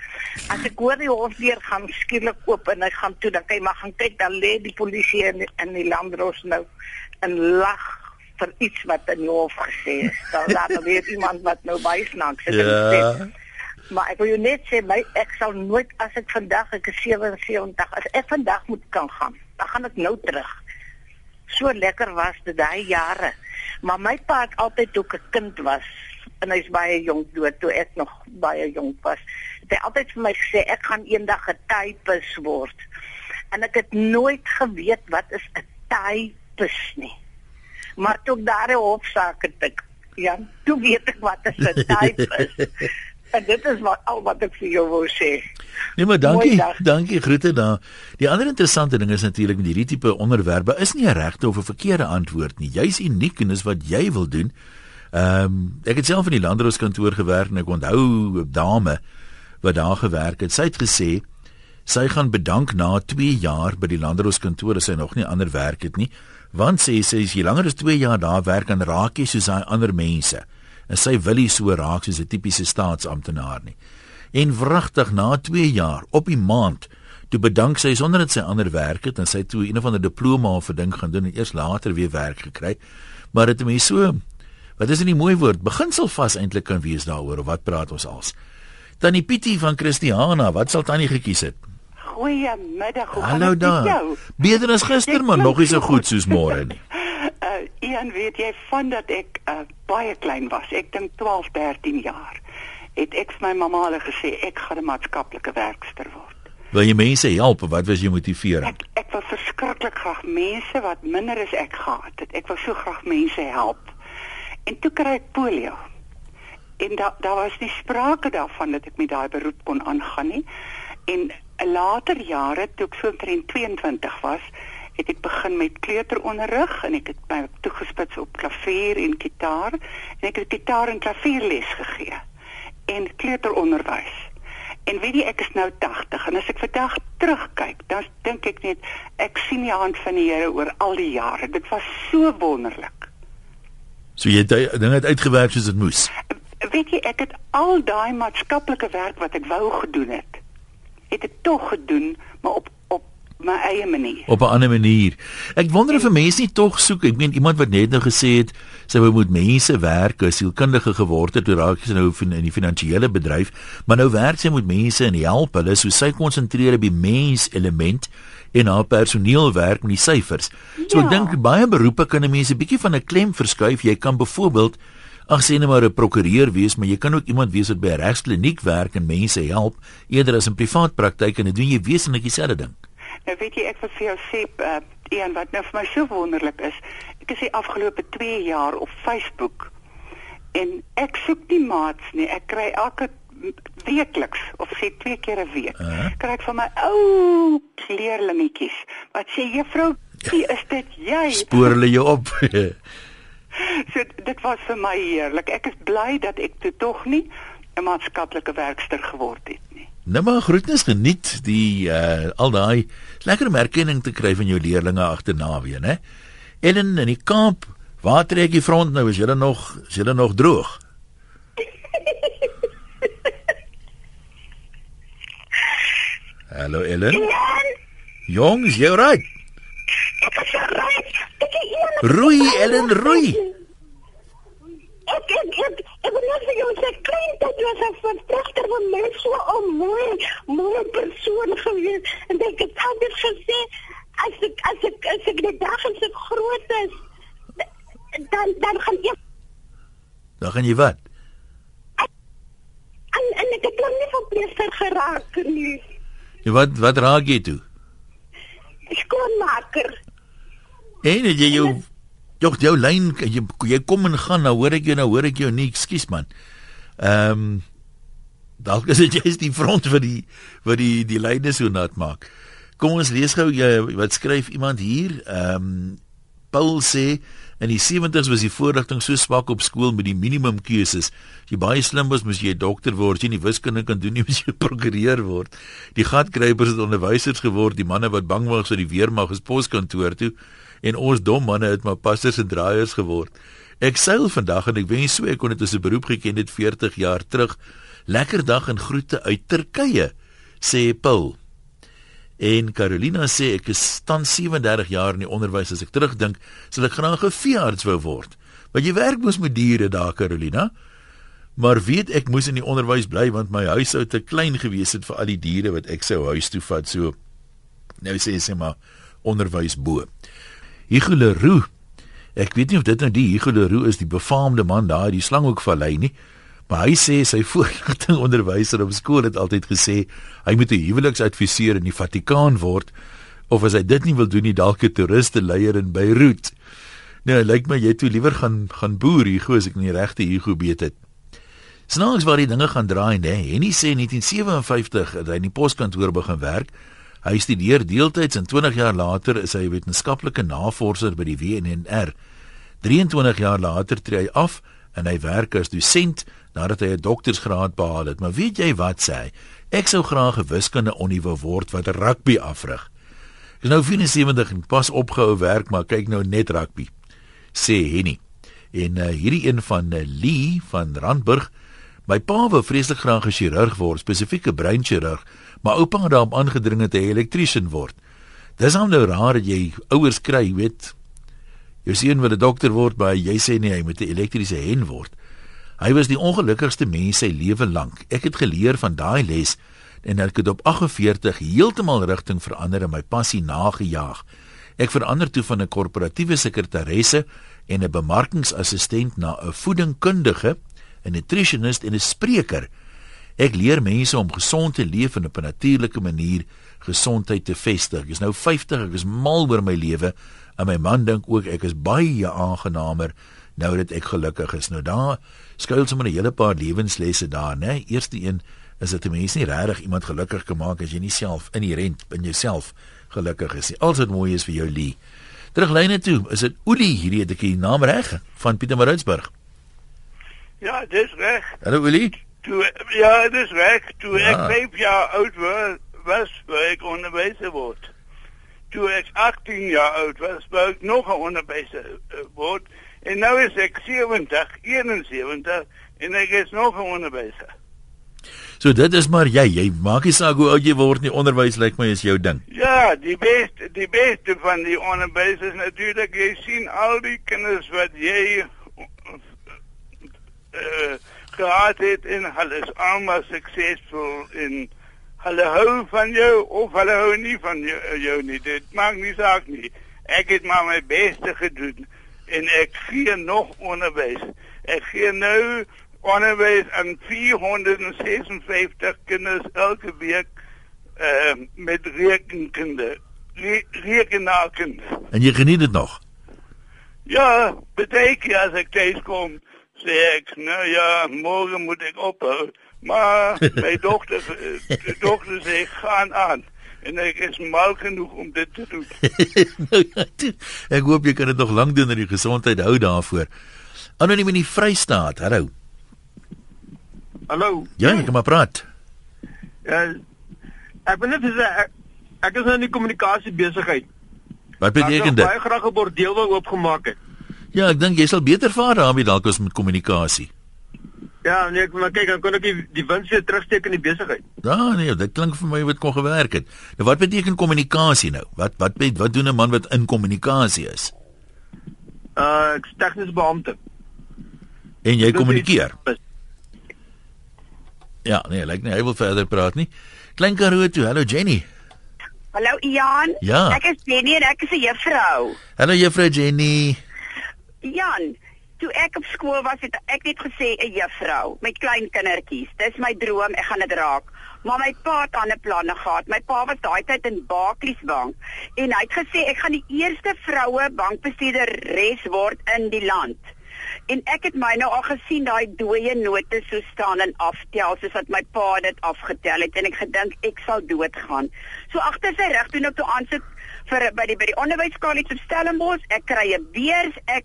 [0.49, 3.63] As ek hoor die hofdeur gaan skielik oop en hy gaan toe, dan kan jy
[3.63, 6.65] maar gaan kyk, dan lê die polisie in, in die landros nou
[7.21, 7.85] en lag
[8.39, 10.19] vir iets wat in die hof gesê is.
[10.33, 12.57] Dan daar nou weer iemand wat nou baie snaaks is.
[12.57, 13.13] en Ja.
[13.17, 13.31] sê,
[13.91, 16.99] Maar ek wil jou net sê my ek sal nooit as ek vandag ek is
[17.03, 20.51] 77 as ek vandag moet kan gaan, dan gaan ek nou terug.
[21.57, 23.33] So lekker was dit daai jare.
[23.81, 25.89] Maar my pa het altyd toe ek 'n kind was
[26.45, 28.11] en hy's baie jonk dood toe ek nog
[28.43, 29.21] baie jonk was.
[29.65, 32.87] Het hy altyd vir my gesê ek gaan eendag 'n typus word.
[33.51, 37.17] En ek het nooit geweet wat is 'n typus nie.
[37.97, 39.85] Maar toe ek daar 'n hofsaak het ek
[40.17, 42.51] ja, toe weet ek wat is 'n typus.
[43.31, 45.43] en dit is wat al wat ek vir jou wou sê.
[45.97, 47.79] Nee maar dankie, dankie groete daar.
[48.17, 51.57] Die ander interessante ding is natuurlik met hierdie tipe onderwerpe is nie 'n regte of
[51.57, 52.71] 'n verkeerde antwoord nie.
[52.71, 54.53] Jy's uniek en dis wat jy wil doen.
[55.11, 58.99] Ehm um, ek het self in die landrooskantoor gewerk en ek onthou 'n dame
[59.61, 60.53] wat daar gewerk het.
[60.53, 61.21] Sy het gesê
[61.85, 65.83] sy gaan bedank na 2 jaar by die landrooskantoor as sy nog nie ander werk
[65.83, 66.11] het nie,
[66.53, 69.47] want sê sy as jy langer as 2 jaar daar werk dan raak jy soos
[69.47, 70.45] daai ander mense.
[70.89, 73.77] En sy wil nie so raak soos 'n tipiese staatsamptenaar nie.
[74.33, 76.89] En wragtig na 2 jaar op die maand
[77.29, 80.01] toe bedank sy sonder dat sy ander werk het en sy toe een of ander
[80.01, 82.77] diploma of 'n ding gaan doen en eers later weer werk gekry.
[83.33, 84.15] Maar dit het mense so
[84.79, 85.63] Wat is 'n mooi woord?
[85.63, 88.35] Beginsel vas eintlik kan wees daaroor of wat praat ons als?
[88.99, 91.55] Tannie Pietie van Christiana, wat sal Tannie gekies het?
[91.95, 94.03] Goeiemiddag, hoe Hallo daar.
[94.37, 96.81] Beter as gister, maar nog nie so goed soos môre nie.
[97.43, 99.53] Uh, Ian, weet jy van dat ek uh,
[99.87, 102.41] baie klein was, ek dink 12, 13 jaar,
[102.95, 106.39] het ek vir my mamma al gesê ek gaan 'n maatskaplike werkster word.
[106.71, 107.61] Wil jy mense help?
[107.61, 108.67] Wat was jou motivering?
[108.67, 112.33] Ek ek wou verskriklik graag mense wat minder as ek gehad het.
[112.33, 113.79] Ek wou so graag mense help.
[114.69, 115.73] En toe kry ek polio.
[116.85, 120.45] En daar daar was nie sprake daarvan dat ek met daai beroep kon aangaan nie.
[121.05, 121.31] En
[121.65, 124.45] later jare toe ek so omtrent 22 was,
[124.99, 130.29] het ek begin met kleuteronderrig en ek het my toegespits op klavier en gitaar en
[130.31, 132.21] ek het gitaar en klavierles gegee
[132.93, 134.17] en kleuteronderwys.
[134.91, 138.63] En weet jy ek is nou 80 en as ek vandag terugkyk, dan dink ek
[138.69, 141.49] net ek sien die hand van die Here oor al die jare.
[141.49, 143.08] Dit was so wonderlik.
[144.19, 146.09] So jy het dinge het uitgewerk soos dit moes.
[146.73, 150.43] Weet jy ek het al daai maatskaplike werk wat ek wou gedoen het,
[151.15, 152.73] het ek tog gedoen, maar op
[153.39, 154.25] my eie manier.
[154.27, 155.15] Op 'n ander manier.
[155.55, 158.43] Ek wonder of 'n mens nie tog soek, ek meen iemand wat net nou gesê
[158.43, 158.53] het
[158.87, 162.53] sy wou met mense werk, as sielkundige geword het, toe raak sy nou in die
[162.53, 163.51] finansiële bedryf,
[163.87, 167.49] maar nou werk sy met mense en help hulle, so sy konsentreer op die mens
[167.53, 168.09] element
[168.53, 170.51] en haar personeel werk met die syfers.
[170.89, 171.05] So ja.
[171.05, 173.83] ek dink baie beroepe kan 'n mens 'n bietjie van 'n klem verskuif.
[173.83, 174.79] Jy kan byvoorbeeld
[175.29, 177.89] ag sê net maar 'n prokureur wees, maar jy kan ook iemand wees wat by
[177.89, 179.77] 'n regskliniek werk en mense help
[180.09, 182.75] eerder as in privaat praktyk en dit doen jy wesentlik dieselfde ding.
[183.27, 186.07] Nou weet jy ek wil vir jou sê uh, een wat nou vir my so
[186.07, 186.77] wonderlik is.
[187.21, 189.71] Ek is die afgelope 2 jaar op Facebook
[190.53, 192.27] en ek soek die maats nie.
[192.27, 193.11] Ek kry elke
[193.85, 195.79] weekliks of sê twee keer 'n week.
[195.79, 196.11] Uh -huh.
[196.17, 198.79] Kry ek van my ou kleerlingetjies
[199.13, 199.95] wat sê juffrou,
[200.31, 201.31] wie is dit jy?
[201.45, 202.27] Spoor hulle jou op.
[203.93, 205.49] so dit was vir my heerlik.
[205.49, 207.31] Ek is bly dat ek toe tog nie
[207.79, 209.89] 'n maatskaplike werkster geword het nie.
[210.03, 212.89] Nou maar groetnis geniet die uh al daai
[213.29, 215.99] lekker erkenning te kry van jou leerlinge agterna weer, né?
[216.61, 217.67] Ellen in die kamp,
[218.01, 219.09] waar trek jy front nou?
[219.11, 220.79] Is julle nog is julle nog droog?
[226.49, 227.13] Hallo Ellen.
[228.27, 229.25] Jongs, jy reg?
[232.01, 233.35] Roei Ellen, roei.
[235.09, 237.99] Ek ek ek ek wil net vir jou sê klein dat jy was 'n
[238.73, 240.09] van mens so 'n mooi
[240.47, 243.61] mooi persoon gewees en ek het altyd gesê
[244.25, 246.93] as ek as ek as ek die dag as ek groot is
[248.33, 249.19] dan dan gaan ek
[250.39, 250.99] Dan gaan jy wat?
[251.99, 255.98] En en ek het nie van pleester geraak nie.
[256.45, 257.59] Ja wat wat raak jy toe?
[259.03, 259.95] Skoonmaker.
[261.03, 261.71] En jy jou
[262.39, 265.41] Jog jou lyn jy, jy kom en gaan nou hoor ek jou nou hoor ek
[265.43, 266.29] jou nie ekskuus man.
[266.99, 267.49] Ehm um,
[268.59, 270.21] dalk is dit jy's die front vir die
[270.67, 272.29] vir die die lyne so nat maak.
[272.79, 275.19] Kom ons lees gou jy wat skryf iemand hier.
[275.27, 275.97] Ehm um,
[276.55, 277.19] Paul sê
[277.61, 281.11] in die 70's was die voorligting so swak op skool met die minimum keuses.
[281.45, 283.19] As jy baie slim was, moes jy 'n dokter word.
[283.19, 285.57] As jy nie wiskunde kan doen nie, moes jy prokureur word.
[285.95, 287.77] Die gatkruipers het onderwysers geword.
[287.77, 290.33] Die manne wat bang was vir die weermag is poskantoor toe
[290.83, 293.35] en ons dom manne het maar passers en draaiers geword.
[293.81, 296.51] Ek seil vandag en ek wens so ek kon dit as 'n beroep geken het
[296.51, 297.59] 40 jaar terug.
[298.07, 300.13] Lekker dag en groete uit Turkye,
[300.61, 301.37] sê Paul.
[302.39, 306.39] En Carolina sê ek is tans 37 jaar in die onderwys as ek terugdink,
[306.71, 308.37] sal ek graag 'n veearts wou word.
[308.73, 310.71] Want jy werk mos met diere daar Carolina.
[311.59, 314.93] Maar weet ek moes in die onderwys bly want my huis sou te klein gewees
[314.93, 317.15] het vir al die diere wat ek sou huis toe vat so.
[318.01, 318.77] Nou sê sê maar
[319.27, 320.05] onderwys bo.
[320.89, 321.67] Hugo Leroux.
[322.39, 325.25] Ek weet nie of dit nou die Hugo Leroux is die befaamde man daar die
[325.25, 326.13] slanghoekvallei nie.
[326.69, 330.05] Maar hy sê sy voorligting onderwyser op skool het altyd gesê
[330.45, 332.93] hy moet 'n huweliksadviseur in die Vatikaan word
[333.49, 336.53] of as hy dit nie wil doen nie dalk 'n toeriste leier in Beirut.
[337.25, 340.57] Nou lyk my jy toe liewer gaan gaan boer Hugo as ek nie regte Hugo
[340.57, 340.95] weet het.
[341.89, 343.33] Snaaks waar die dinge gaan draai, né?
[343.33, 346.69] Henny sê 1957 het hy in die poskantoor begin werk.
[347.25, 352.13] Hy studeer deeltyds en 20 jaar later is hy wetenskaplike navorser by die WNR.
[352.85, 354.61] 23 jaar later tree hy af
[354.95, 356.25] en hy werk as dosent
[356.59, 358.21] nadat hy 'n doktorsgraad behaal het.
[358.21, 359.31] Maar weet jy wat sê hy?
[359.71, 362.91] Ek sou graag 'n wiskunde onnieu word wat rugby afrig.
[363.63, 366.89] Is nou 74 en pas opgehou werk, maar kyk nou net rugby.
[367.53, 368.19] Sê Henny.
[368.73, 371.51] En uh, hierdie een van uh, Lee van Randburg.
[372.07, 375.25] My pa wou vreeslik graag 'n chirurg word, spesifiek 'n breinchirurg
[375.61, 377.95] maar oupa het daarop aangedring dat hy elektriesien word.
[378.59, 380.95] Dis hom nou raar dat jy ouers kry, weet.
[381.87, 384.87] Jou seun wil 'n dokter word, maar jy sê nee, hy moet 'n elektriese hen
[384.87, 385.13] word.
[385.79, 388.03] Hy was die ongelukkigste mens sy lewe lank.
[388.11, 389.55] Ek het geleer van daai les
[390.03, 394.25] en ek het op 48 heeltemal rigting verander en my passie nagejaag.
[394.79, 397.27] Ek verander toe van 'n korporatiewe sekretaresse
[397.67, 400.57] en 'n bemarkingsassistent na 'n voedingkundige,
[401.05, 402.69] 'n nutritionist en 'n spreker.
[403.37, 406.45] Ek leer mense om gesond te leef en op 'n natuurlike manier
[406.79, 408.03] gesondheid te vestig.
[408.03, 410.15] Ek is nou 50, ek is mal oor my lewe
[410.57, 413.15] en my man dink ook ek is baie aangenaamer
[413.59, 414.69] nou dat ek gelukkig is.
[414.73, 415.19] Nou daar
[415.57, 417.85] skuil sommer 'n hele paar lewenslesse daar, né?
[417.87, 418.41] Eerste een
[418.81, 422.05] is dat 'n mens nie regtig iemand gelukkig kan maak as jy nie self inherent
[422.11, 422.73] in jouself
[423.09, 423.79] gelukkig is nie.
[423.81, 424.97] Alles wat mooi is vir jou lie.
[425.53, 429.31] Teruglyne toe, is dit Olie hierdie het ek die naam reg van Pieter Maritzburg.
[430.61, 431.45] Ja, dis reg.
[431.65, 432.11] Hallo Olie.
[432.43, 433.83] Toe ja, dis reg.
[433.99, 434.31] Toe Ja.
[434.49, 436.31] ek 5 jaar oud was, was
[436.73, 437.91] ek onderwyser word.
[438.71, 442.63] Toe ek 18 jaar oud was, wou ek nog 'n onderwyser uh, word.
[443.09, 445.65] En nou is ek 70, 71
[446.05, 447.57] en ek is nog 'n onderwyser.
[448.59, 451.57] So dit is maar jy, jy maak nie saak hoe oud jy word nie, onderwys
[451.57, 452.43] lyk my is jou ding.
[452.47, 457.69] Ja, die beste die beste van die onderwys is natuurlik jy sien al die kinders
[457.71, 458.45] wat jy
[460.53, 460.95] uh,
[461.39, 464.67] gehad het en hulle is almal suksesvol in
[465.23, 468.43] hulle hou van jou of hulle hou nie van jou, jou nie.
[468.43, 469.71] Dit maak nie saak nie.
[470.19, 471.87] Ek het maar my beste gedoen
[472.31, 474.23] en ek gee nog onderwys.
[474.65, 475.65] Ek gee nou
[476.01, 480.29] onderwys aan 456 kinders elke week
[481.01, 482.99] uh, met rekenkunde.
[483.35, 484.83] Re rekenaarkunde.
[485.11, 486.01] En jy geniet dit nog.
[487.03, 489.39] Ja, beteken as ek thuis kom,
[489.81, 492.51] sê ek, nou ja, morgen moet ek ophou.
[492.85, 494.23] Maar my dogter,
[494.69, 496.45] die dogter sê, gaan aan.
[496.89, 498.85] En ek is mal genoeg om dit te doen.
[499.69, 500.05] Nou ja,
[500.79, 503.27] ek hoop jy kan dit nog lank doen en die gesondheid hou daarvoor.
[504.01, 505.21] Anoniem in die Vrystaat.
[505.25, 505.51] Hallo.
[507.29, 507.67] Hallo.
[507.77, 508.63] Ja, jy kan maar praat.
[509.69, 509.83] Ja,
[510.89, 511.75] ek wil net sê ek,
[512.25, 513.85] ek is nou in die kommunikasie besigheid.
[514.59, 515.21] Wat beteken Ek dit?
[515.21, 516.97] wil baie graag 'n bordeel wou oopgemaak het.
[517.53, 520.31] Ja, ek dink jy sal beter vaar daarmee dalk as met kommunikasie.
[521.29, 523.83] Ja, nee, ek maar kyk, dan kon ek die, die wins weer terugsteek in die
[523.85, 524.23] besigheid.
[524.47, 526.47] Ja, nee, dit klink vir my wat kon gewerk het.
[526.79, 528.25] Nou wat beteken kommunikasie nou?
[528.41, 530.93] Wat wat wat, wat doen 'n man wat in kommunikasie is?
[532.17, 533.57] Uh ek's tegniese beampte.
[534.83, 535.75] En jy Ek kommunikeer.
[538.09, 539.69] Ja, nee, lyk nie hy wil verder praat nie.
[540.15, 540.87] Klein Karoo toe.
[540.87, 541.45] Hallo Jenny.
[542.33, 543.15] Hallo Ian.
[543.21, 543.49] Ja.
[543.57, 545.35] Ek is Jenny en ek is 'n juffrou.
[545.59, 546.77] Hallo juffrou Jenny.
[547.61, 548.17] Jan,
[548.59, 552.51] toe ek op skool was het ek net gesê 'n juffrou met klein kindertjies.
[552.57, 554.05] Dis my droom, ek gaan dit raak.
[554.45, 556.07] Maar my pa het ander planne gehad.
[556.07, 558.15] My pa was daai tyd in Barclays Bank
[558.55, 563.19] en hy het gesê ek gaan die eerste vroue bankbestuurder res word in die land.
[563.87, 567.97] En ek het my nou al gesien daai dooie note so staan en aftel soos
[567.97, 571.31] wat my pa dit afgetel het en ek gedink ek sal doodgaan.
[571.73, 573.27] So agter sy rug doen ek toe aansoek
[573.71, 575.89] vir by die by die onderwyskollege op Stellenbosch.
[575.89, 577.25] Ek kry 'n beurs, ek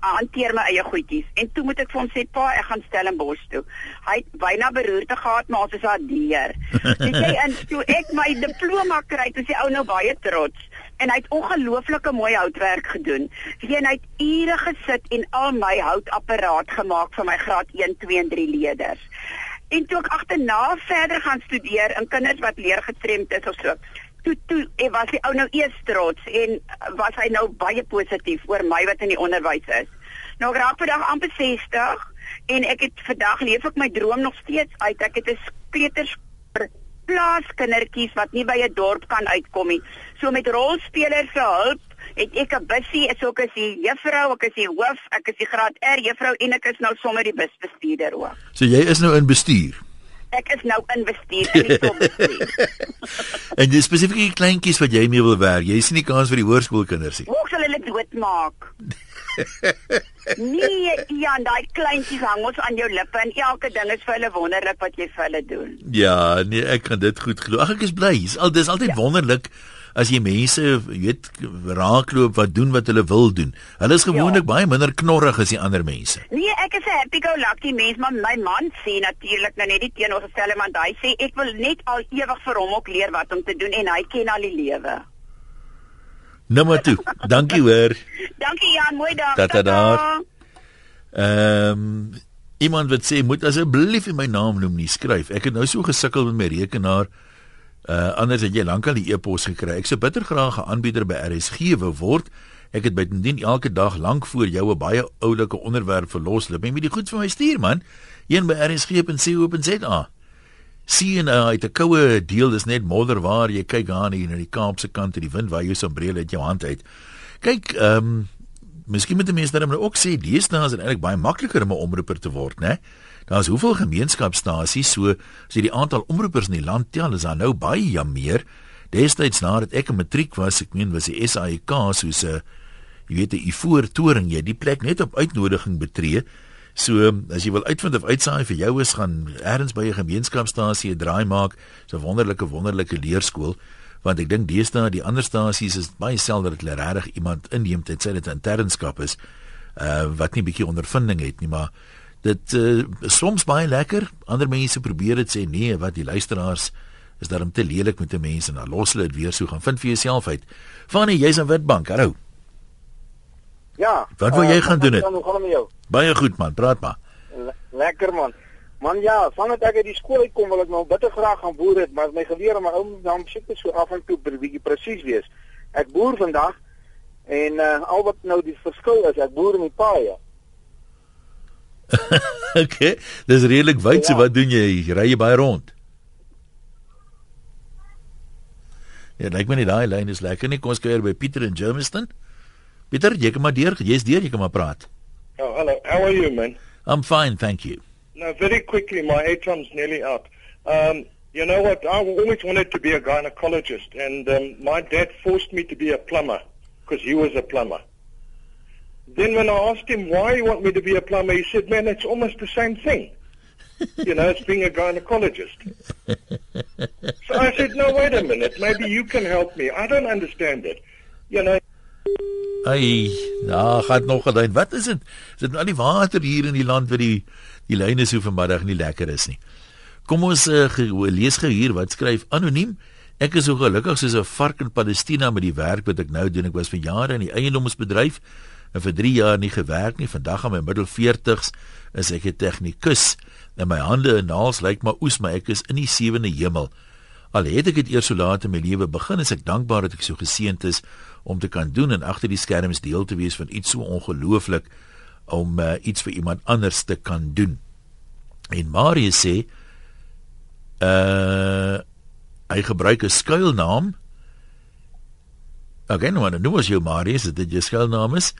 [0.00, 1.26] hanteer my eie goedjies.
[1.40, 3.64] En toe moet ek vir hom sê pa, ek gaan Stellenbosch toe.
[4.08, 6.54] Hy het byna beroerte gehad, maar ons is addeer.
[7.02, 10.70] Dis jy en toe ek my diploma kry, is die ou nou baie trots
[11.02, 13.26] en hy het ongelooflike mooi houtwerk gedoen.
[13.60, 17.96] Jy en hy het ure gesit en al my houtapparaat gemaak vir my graad 1,
[18.04, 19.02] 2 en 3 leerders.
[19.74, 23.74] En toe ek agterna verder gaan studeer in kinders wat leergestremd is of so.
[24.24, 27.84] Toe toe en was die ou nou eers trots en uh, was hy nou baie
[27.84, 29.90] positief oor my wat in die onderwys is.
[30.40, 32.06] Nou ek raak vandag amper 60
[32.56, 35.02] en ek het vandag leef ek my droom nog steeds uit.
[35.02, 35.38] Ek het 'n
[35.70, 36.16] kleuters
[37.08, 39.82] plaaskindertjies wat nie by 'n dorp kan uitkom nie.
[40.20, 41.82] So met rolspelers se hulp
[42.14, 45.36] het ek 'n bussie, so ek is die juffrou, ek is die hoof, ek is
[45.36, 48.36] die graad R juffrou en ek is nou sommer die busbestuurder ook.
[48.52, 49.74] So jy is nou in bestuur.
[50.34, 52.52] Ek is nou in bestuur in die topbestuur.
[53.60, 55.66] En dis spesifiek die kleintjies wat jy mee wil werk.
[55.68, 57.28] Jy sien nie kans vir die hoërskoolkinders nie.
[57.30, 58.70] Hoe sal hulle doodmaak?
[60.38, 64.32] nee, Jan, daai kleintjies hang ons aan jou lippe en elke ding is vir hulle
[64.34, 65.70] wonderlik wat jy vir hulle doen.
[65.94, 66.16] Ja,
[66.48, 67.62] nee, ek kan dit goed glo.
[67.62, 68.14] Ag ek is bly.
[68.24, 68.98] Dis al dis altyd ja.
[68.98, 69.50] wonderlik
[69.94, 71.30] as jy mense, weet,
[71.78, 73.54] raakloop wat doen wat hulle wil doen.
[73.78, 74.48] Hulle is gewoonlik ja.
[74.50, 76.22] baie minder knorrig as die ander mense.
[76.34, 79.80] Nee, ek is 'n happy go lucky mens, maar my man sê natuurlik nou net
[79.86, 83.32] die teenoorgestelde want hy sê ek wil net al ewig vir hom ook leer wat
[83.32, 84.94] om te doen en hy ken al die lewe.
[86.48, 86.98] Maar toe.
[87.34, 87.94] Dankie hoor.
[88.38, 89.34] Dankie Jan, mooi dag.
[89.34, 90.22] Tata daar.
[91.14, 92.12] Ehm um,
[92.58, 95.30] iemand wat sê moet asseblief my naam noem nie, skryf.
[95.30, 97.10] Ek het nou so gesukkel met my rekenaar.
[97.84, 99.78] Uh anders het jy lankal die e-pos gekry.
[99.78, 102.30] Ek sou bitter graag 'n aanbieder by RSG wou word
[102.74, 106.64] Ek het bytendien elke dag lank voor jou 'n baie oulike onderwerp verloslip.
[106.64, 107.82] Jy moet die goed vir my stuur man.
[108.26, 110.08] Een by rsg.co.za.
[110.84, 114.36] Sien uh, uit 'n koue deel is net modder waar jy kyk aan hier na
[114.36, 116.82] die Kaapse kant en die wind waai jou sombrele uit jou hand uit.
[117.40, 118.28] Kyk, ehm um,
[118.86, 121.72] miskien moet die mense dan ook sê dis nou is dit eintlik baie makliker om
[121.72, 122.78] 'n omroeper te word, né?
[123.30, 127.36] Daar's hoeveel gemeenskapstasies so as jy die aantal omroepers in die land tel, is daar
[127.36, 128.44] nou baie meer.
[128.90, 132.42] Destyds nadat ek 'n matriek was, ek meen was die SAIK soos 'n
[133.08, 136.22] jy weet 'n ivoor toring jy die plek net op uitnodiging betree.
[136.74, 140.90] So as jy wil uitvind of uitsaai vir jou is gaan ergens by 'n gemeenskapstasie
[140.92, 141.56] 'n draai maak,
[141.86, 143.56] so 'n wonderlike wonderlike leerskool
[144.04, 147.84] want ek dink deesdae die ander stasies is baie selde dat hulle regtig iemand inneem
[147.88, 149.16] sê dit internskap is
[149.80, 151.70] uh wat nie 'n bietjie ondervinding het nie maar
[152.24, 156.72] dit uh, soms baie lekker ander mense probeer dit sê nee wat die luisteraars
[157.20, 159.62] is daarom te lelik met die mense en dan los hulle dit weer so gaan
[159.64, 160.44] vind vir jouself uit
[160.88, 162.14] Fanny jy's in Witbank hallo
[163.76, 164.08] Ja.
[164.16, 165.68] Wat wil jy uh, gaan doen dit?
[165.88, 166.98] Baie goed man, praat maar.
[167.34, 168.32] Le lekker man.
[168.78, 171.80] Man ja, vandat ek uit die skool uitkom wil ek nou bitter graag gaan boer
[171.82, 174.60] het, maar my geleer my ou dan soek dit so af en toe 'n bietjie
[174.60, 175.26] presies wees.
[175.72, 176.54] Ek boer vandag
[177.26, 180.16] en uh, al wat nou die verskil is, ek boer in die paaie.
[182.62, 182.96] okay,
[183.30, 184.10] dis redelik wyd, ja.
[184.10, 184.66] so wat doen jy?
[184.94, 185.72] Ry jy baie rond?
[189.20, 190.58] Ja, lyk my net daai lyn is lekker nie.
[190.58, 192.08] Kom ons kuier by Pieter in Germiston.
[192.90, 194.88] Pieter, jy kan maar deur, jy's deur, jy kan maar praat.
[195.38, 195.78] Oh, hello.
[195.84, 196.56] How are you, man?
[196.86, 197.80] I'm fine, thank you.
[198.14, 200.26] Now, very quickly, my ATROM's nearly out.
[200.66, 201.84] Um, you know what?
[201.84, 205.90] I always wanted to be a gynecologist, and um, my dad forced me to be
[205.90, 206.40] a plumber
[206.82, 207.80] because he was a plumber.
[209.06, 211.68] Then when I asked him why you want me to be a plumber, he said,
[211.68, 213.10] man, it's almost the same thing.
[213.98, 215.58] you know, it's being a gynecologist.
[217.26, 218.54] so I said, no, wait a minute.
[218.58, 219.70] Maybe you can help me.
[219.70, 220.82] I don't understand it.
[221.28, 221.58] You know,
[222.64, 223.12] Ai,
[223.44, 224.52] nou gaan nog gedaan.
[224.52, 225.00] Wat is dit?
[225.34, 227.24] Is dit nou al die water hier in die land wat die
[227.68, 229.38] die lyne so vanmiddag nie lekker is nie.
[230.08, 232.74] Kom ons uh, ge, lees gou hier wat skryf anoniem.
[233.24, 236.28] Ek is so gelukkig soos 'n vark in Palestina met die werk wat ek nou
[236.30, 236.48] doen.
[236.48, 238.20] Ek was vir jare in die eiendomsbedryf
[238.74, 240.10] en vir 3 jaar nie gewerk nie.
[240.10, 241.54] Vandag aan my middel 40s
[241.94, 243.16] is ek 'n tegnikus.
[243.56, 246.70] En my hande en naels lyk maar oes, maar ek is in die sewende hemel.
[247.30, 249.92] Al het ek dit eers so laat in my lewe begin, is ek dankbaar dat
[249.92, 250.82] ek so geseënd is
[251.22, 254.68] om te kan doen en agter die skerms deel te wees van iets so ongelooflik
[255.24, 257.58] om uh, iets vir iemand anders te kan doen.
[258.50, 259.46] En Marius sê
[260.82, 261.80] uh
[262.54, 263.94] hy gebruik 'n skuilnaam.
[265.88, 268.34] Okay, nou nou was jou Marius, dit jou skuilnaam is.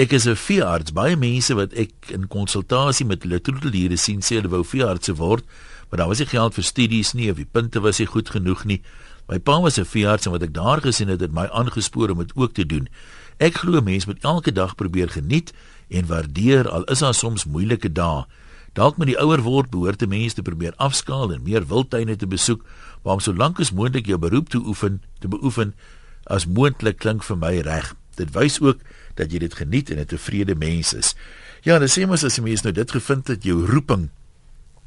[0.00, 0.92] Ek is 'n veearts.
[0.92, 5.44] Baie mense wat ek in konsultasie met hulle troeteldiere sien sê hulle wou veearts word,
[5.88, 8.64] maar daar was nie geld vir studies nie of die punte was nie goed genoeg
[8.64, 8.80] nie.
[9.28, 12.18] My pa was 'n veearts en wat ek daar gesien het, het my aangespoor om
[12.18, 12.88] dit ook te doen.
[13.38, 15.52] Ek glo mense moet elke dag probeer geniet
[15.90, 18.24] en waardeer al is daar soms moeilike dae.
[18.72, 22.26] Dalk met die ouer word behoort 'n mens te probeer afskaal en meer wildtuine te
[22.26, 22.64] besoek,
[23.04, 25.74] maar om so lank as moontlik jou beroep te oefen, te beoefen
[26.24, 27.94] as moontlik klink vir my reg.
[28.16, 28.78] Dit wys ook
[29.14, 31.14] dat jy dit geniet en 'n tevrede mens is.
[31.62, 34.10] Ja, dan sê mens as 'n mens nou dit gevind het jou roeping.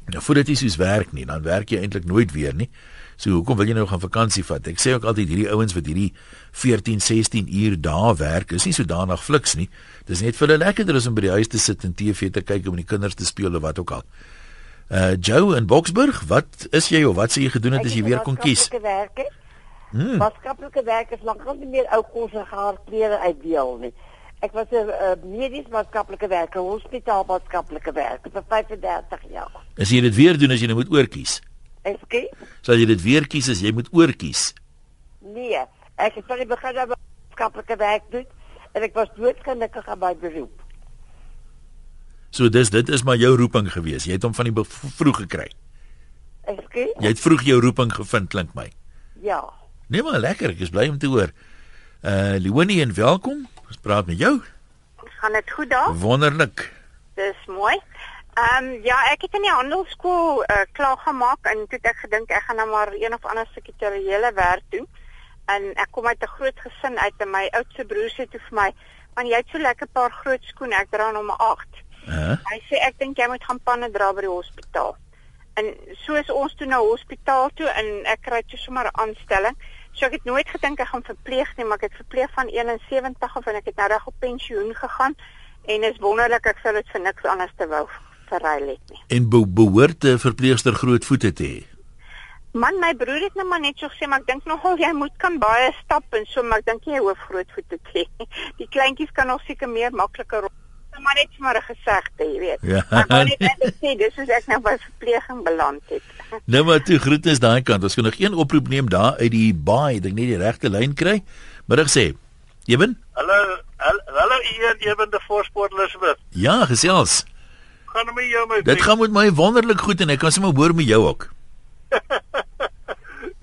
[0.06, 2.68] Nou voordat jy soos werk nie, dan werk jy eintlik nooit weer nie.
[3.16, 4.66] So hoekom wil jy nou gaan vakansie vat?
[4.68, 6.12] Ek sê ook altyd hierdie ouens wat hierdie
[6.52, 9.68] 14, 16 uur dae werk, is nie so danig fliks nie.
[10.04, 12.44] Dis net vir hulle lekkerder as om by die huis te sit en TV te
[12.44, 14.04] kyk om met die kinders te speel of wat ook al.
[14.86, 18.04] Uh Joe in Boksburg, wat is jy of wat sê jy gedoen het as jy
[18.06, 18.68] weer kon kies?
[19.96, 20.18] Hmm.
[20.20, 23.92] Maatskaplike werk is lankal nie meer ou kos en haar klere uitdeel nie.
[24.44, 29.64] Ek was 'n uh, medies maatskaplike werker, hospitaal maatskaplike werker vir 35 jaar.
[29.78, 31.40] As jy dit weer doen as jy nou moet oorkies.
[31.82, 32.28] Eske?
[32.60, 34.52] Sal jy dit weer kies as jy moet oorkies?
[35.20, 35.62] Nee,
[35.96, 38.26] ek het van die begin af maatskaplike werk doen
[38.72, 40.62] en ek was doodgelukkig aan my beroep.
[42.30, 44.04] So dis dit is maar jou roeping gewees.
[44.04, 44.64] Jy het hom van die
[44.98, 45.48] vroeg gekry.
[46.44, 46.90] Eske?
[47.00, 48.68] Jy het vroeg jou roeping gevind klink my.
[49.24, 49.40] Ja.
[49.88, 51.32] Nee maar lekker, ek is bly om te hoor.
[52.04, 53.46] Uh Leonie en welkom.
[53.66, 54.34] Ons praat met jou.
[55.02, 55.94] Ons gaan dit goed daar?
[56.02, 56.72] Wonderlik.
[57.14, 57.74] Dis mooi.
[58.36, 62.02] Ehm um, ja, ek het in die handelsskool uh, klaar gemaak en toe het ek
[62.04, 64.86] gedink ek gaan nou maar een of ander sekretariële werk doen.
[65.46, 68.56] En ek kom uit 'n groot gesin uit en my oudste broer sê toe vir
[68.60, 68.68] my,
[69.14, 71.66] "Man, jy het so lekker paar groot skoene, ek dra nommer 8."
[72.06, 72.36] Uh?
[72.50, 74.96] Hy sê ek dink jy moet gaan panne dra by die hospitaal.
[75.54, 75.74] En
[76.04, 79.56] so is ons toe na hospitaal toe en ek kry toe sommer 'n aanstelling.
[79.96, 83.36] So ek het nooit gedink ek gaan verpleeg nie, maar ek het verpleeg van 71
[83.40, 85.14] af en ek het nou reg op pensioen gegaan
[85.72, 87.86] en is wonderlik ek sou dit vir niks anders te wou
[88.28, 89.00] verruil het nie.
[89.16, 91.64] En be behoort 'n verpleegster groot voete te hê?
[92.52, 95.16] Man, my broer het nou maar net so gesê, maar ek dink nogal jy moet
[95.16, 98.26] kan baie stap en so, maar ek dink jy hoef groot voete te hê.
[98.60, 100.48] Die kleintjies kan nog seker meer makliker
[100.96, 101.02] rol.
[101.04, 102.58] Maar net vir 'n gesegde, jy weet.
[102.62, 102.82] Ja.
[102.90, 106.02] Maar net net sê, dis is ek nou by verpleging beland het.
[106.52, 107.82] Nou maar toe groetnis daai kant.
[107.82, 110.94] Ons kan nog een oproep neem daar uit die baai, dink net die regte lyn
[110.94, 111.22] kry.
[111.66, 112.14] Middag sê.
[112.66, 112.98] Eben?
[113.14, 116.18] Hallo, hal- hallo Ian, Eben de Voorsport Elizabeth.
[116.30, 117.24] Ja, gesels.
[117.86, 120.74] Gaan met jou my Dit gaan met my wonderlik goed en ek kan sommer hoor
[120.74, 121.28] met jou ook.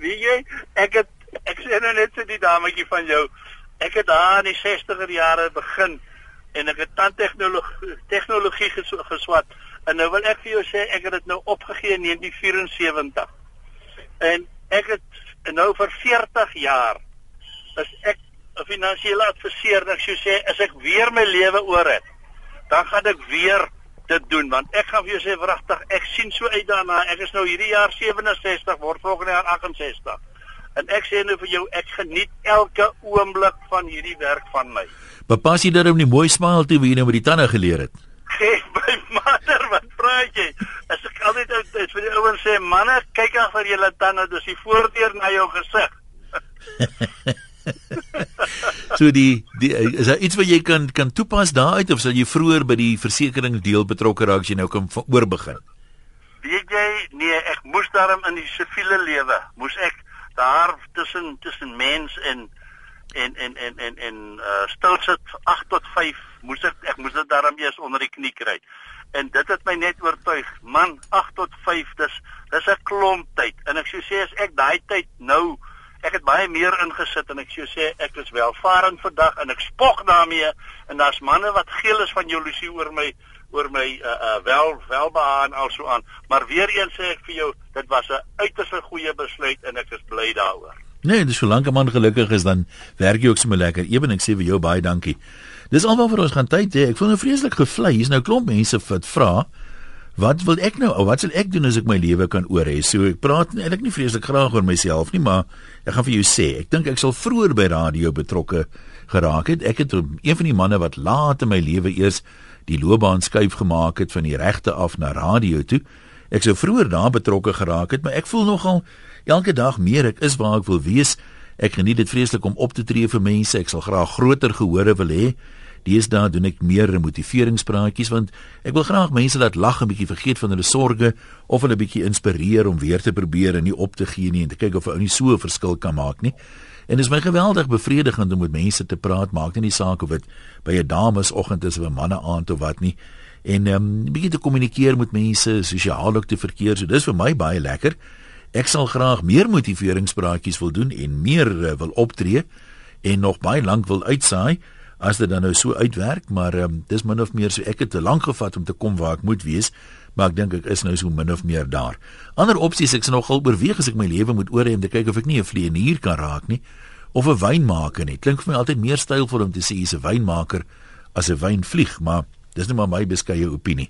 [0.04, 0.43] Wie jy,
[0.76, 1.08] ek het
[1.49, 3.28] ek sê nou net so die dametjie van jou.
[3.80, 5.99] Ek het daar in die 60er jare begin
[6.54, 9.45] en ek het tandtegnologie tegnologie ges, geswat.
[9.89, 13.30] En nou wil ek vir jou sê ek het dit nou opgegee in 1974.
[14.32, 16.99] En ek het nou vir 40 jaar
[17.82, 18.20] is ek
[18.62, 22.06] 'n finansiële adviseur en ek sou sê as ek weer my lewe oor het,
[22.70, 23.68] dan gaan ek weer
[24.08, 24.49] dit doen.
[24.49, 27.06] Want ek gaan vir jou sê wragtig ek sien so uit daarna.
[27.06, 30.33] Ek is nou hierdie jaar 67 word volgende jaar 68
[30.80, 34.86] en ek sê nou vir jou ek geniet elke oomblik van hierdie werk van my
[35.32, 37.86] Bepas jy dat om die mooi smile toe wie jy nou met die tande geleer
[37.86, 37.93] het.
[38.38, 40.49] gee my mater wat praat jy
[40.93, 44.28] as ek altyd uit is vir die ouens sê manne kyk af vir julle tande
[44.34, 45.91] dis die voordeur na jou gesig
[48.99, 52.26] So die, die is daar iets wat jy kan kan toepas daaruit of sal jy
[52.28, 55.61] vroeër by die versekering deel betrokke raak as jy nou kan oorbegin?
[56.43, 56.88] weet jy
[57.19, 59.95] nee ek moes daarom in die siviele lewe moes ek
[60.36, 62.50] daar tussen tussen mens en
[63.14, 67.14] en en en en en uh, stil sit 8 tot 5 moes ek ek moes
[67.14, 68.58] dit daarom eers onder die knie kry.
[69.14, 72.16] En dit het my net oortuig man 8 tot 5 dis
[72.50, 73.56] dis 'n klomp tyd.
[73.64, 75.60] En ek sou sê as ek daai tyd nou
[76.04, 79.62] ek het baie meer ingesit en ek sou sê ek is welvarend vandag en ek
[79.62, 80.52] spog daarmee.
[80.88, 83.14] En daar's manne wat geel is van jaloesie oor my
[83.54, 87.36] oor my uh, uh, wel welbehaag en also aan maar weer eens sê ek vir
[87.36, 91.68] jou dit was 'n uiters goeie besluit en ek is bly daaroor Nee, dis solank
[91.68, 92.66] 'n man gelukkig is dan
[92.97, 93.84] werk jy ook sommer lekker.
[93.84, 95.18] Eben ek sê vir jou baie dankie.
[95.70, 96.89] Dis alwaar vir ons gaan tyd hê.
[96.89, 97.91] Ek voel nou vreeslik gevlei.
[97.91, 99.45] Hier's nou klomp mense wat vra
[100.16, 102.82] wat wil ek nou wat sal ek doen as ek my lewe kan oor hê?
[102.86, 105.45] So ek praat eintlik nie vreeslik graag oor myself nie, maar
[105.86, 108.66] ek gaan vir jou sê, ek dink ek sal vroeër by radio betrokke
[109.10, 109.64] geraak het.
[109.66, 112.22] Ek het een van die manne wat laat in my lewe eers
[112.66, 115.82] die loopbaan skuif gemaak het van die regte af na radio toe.
[116.34, 118.84] Ek sou vroeër daar betrokke geraak het, maar ek voel nogal
[119.26, 121.18] elke dag meer ek is waar ek wil wees.
[121.57, 123.57] Ek geniet dit vreeslik om op te tree vir mense.
[123.59, 125.28] Ek sal graag groter gehore wil hê.
[125.84, 128.32] Deesdae doen ek meer motiveringspraatjies want
[128.64, 132.05] ek wil graag mense laat lag en bietjie vergeet van hulle sorges of hulle bietjie
[132.07, 134.88] inspireer om weer te probeer en nie op te gee nie en te kyk of
[134.88, 136.34] ou nie so 'n verskil kan maak nie.
[136.88, 140.10] En dit is my geweldig bevredigend om met mense te praat, maak nie saak of
[140.10, 140.26] dit
[140.64, 142.96] by 'n damesoggend is of 'n manne aand of wat nie.
[143.44, 146.78] En ehm um, bietjie te kommunikeer met mense, sosiaal ook te verkeer.
[146.78, 147.96] So dis vir my baie lekker.
[148.52, 152.44] Ek sal graag meer motiveringspraatjies wil doen en meer uh, wil optree
[153.02, 154.60] en nog baie lank wil uitsaai
[155.04, 157.92] as dit dan nou so uitwerk, maar um, dis min of meer so ek het
[157.92, 159.72] te lank gevat om te kom waar ek moet wees,
[160.14, 161.97] maar ek dink ek is nou so min of meer daar.
[162.36, 165.09] Ander opsies ek se nogal oorweeg as ek my lewe moet oorhê om te kyk
[165.09, 166.61] of ek nie 'n vleienier kan raak nie
[167.14, 168.18] of 'n wynmaker nie.
[168.18, 170.64] Klink vir my altyd meer stylvol om te sê jy's 'n wynmaker
[171.16, 173.89] as 'n wynvlieg, maar dis net maar my beskeie opinie.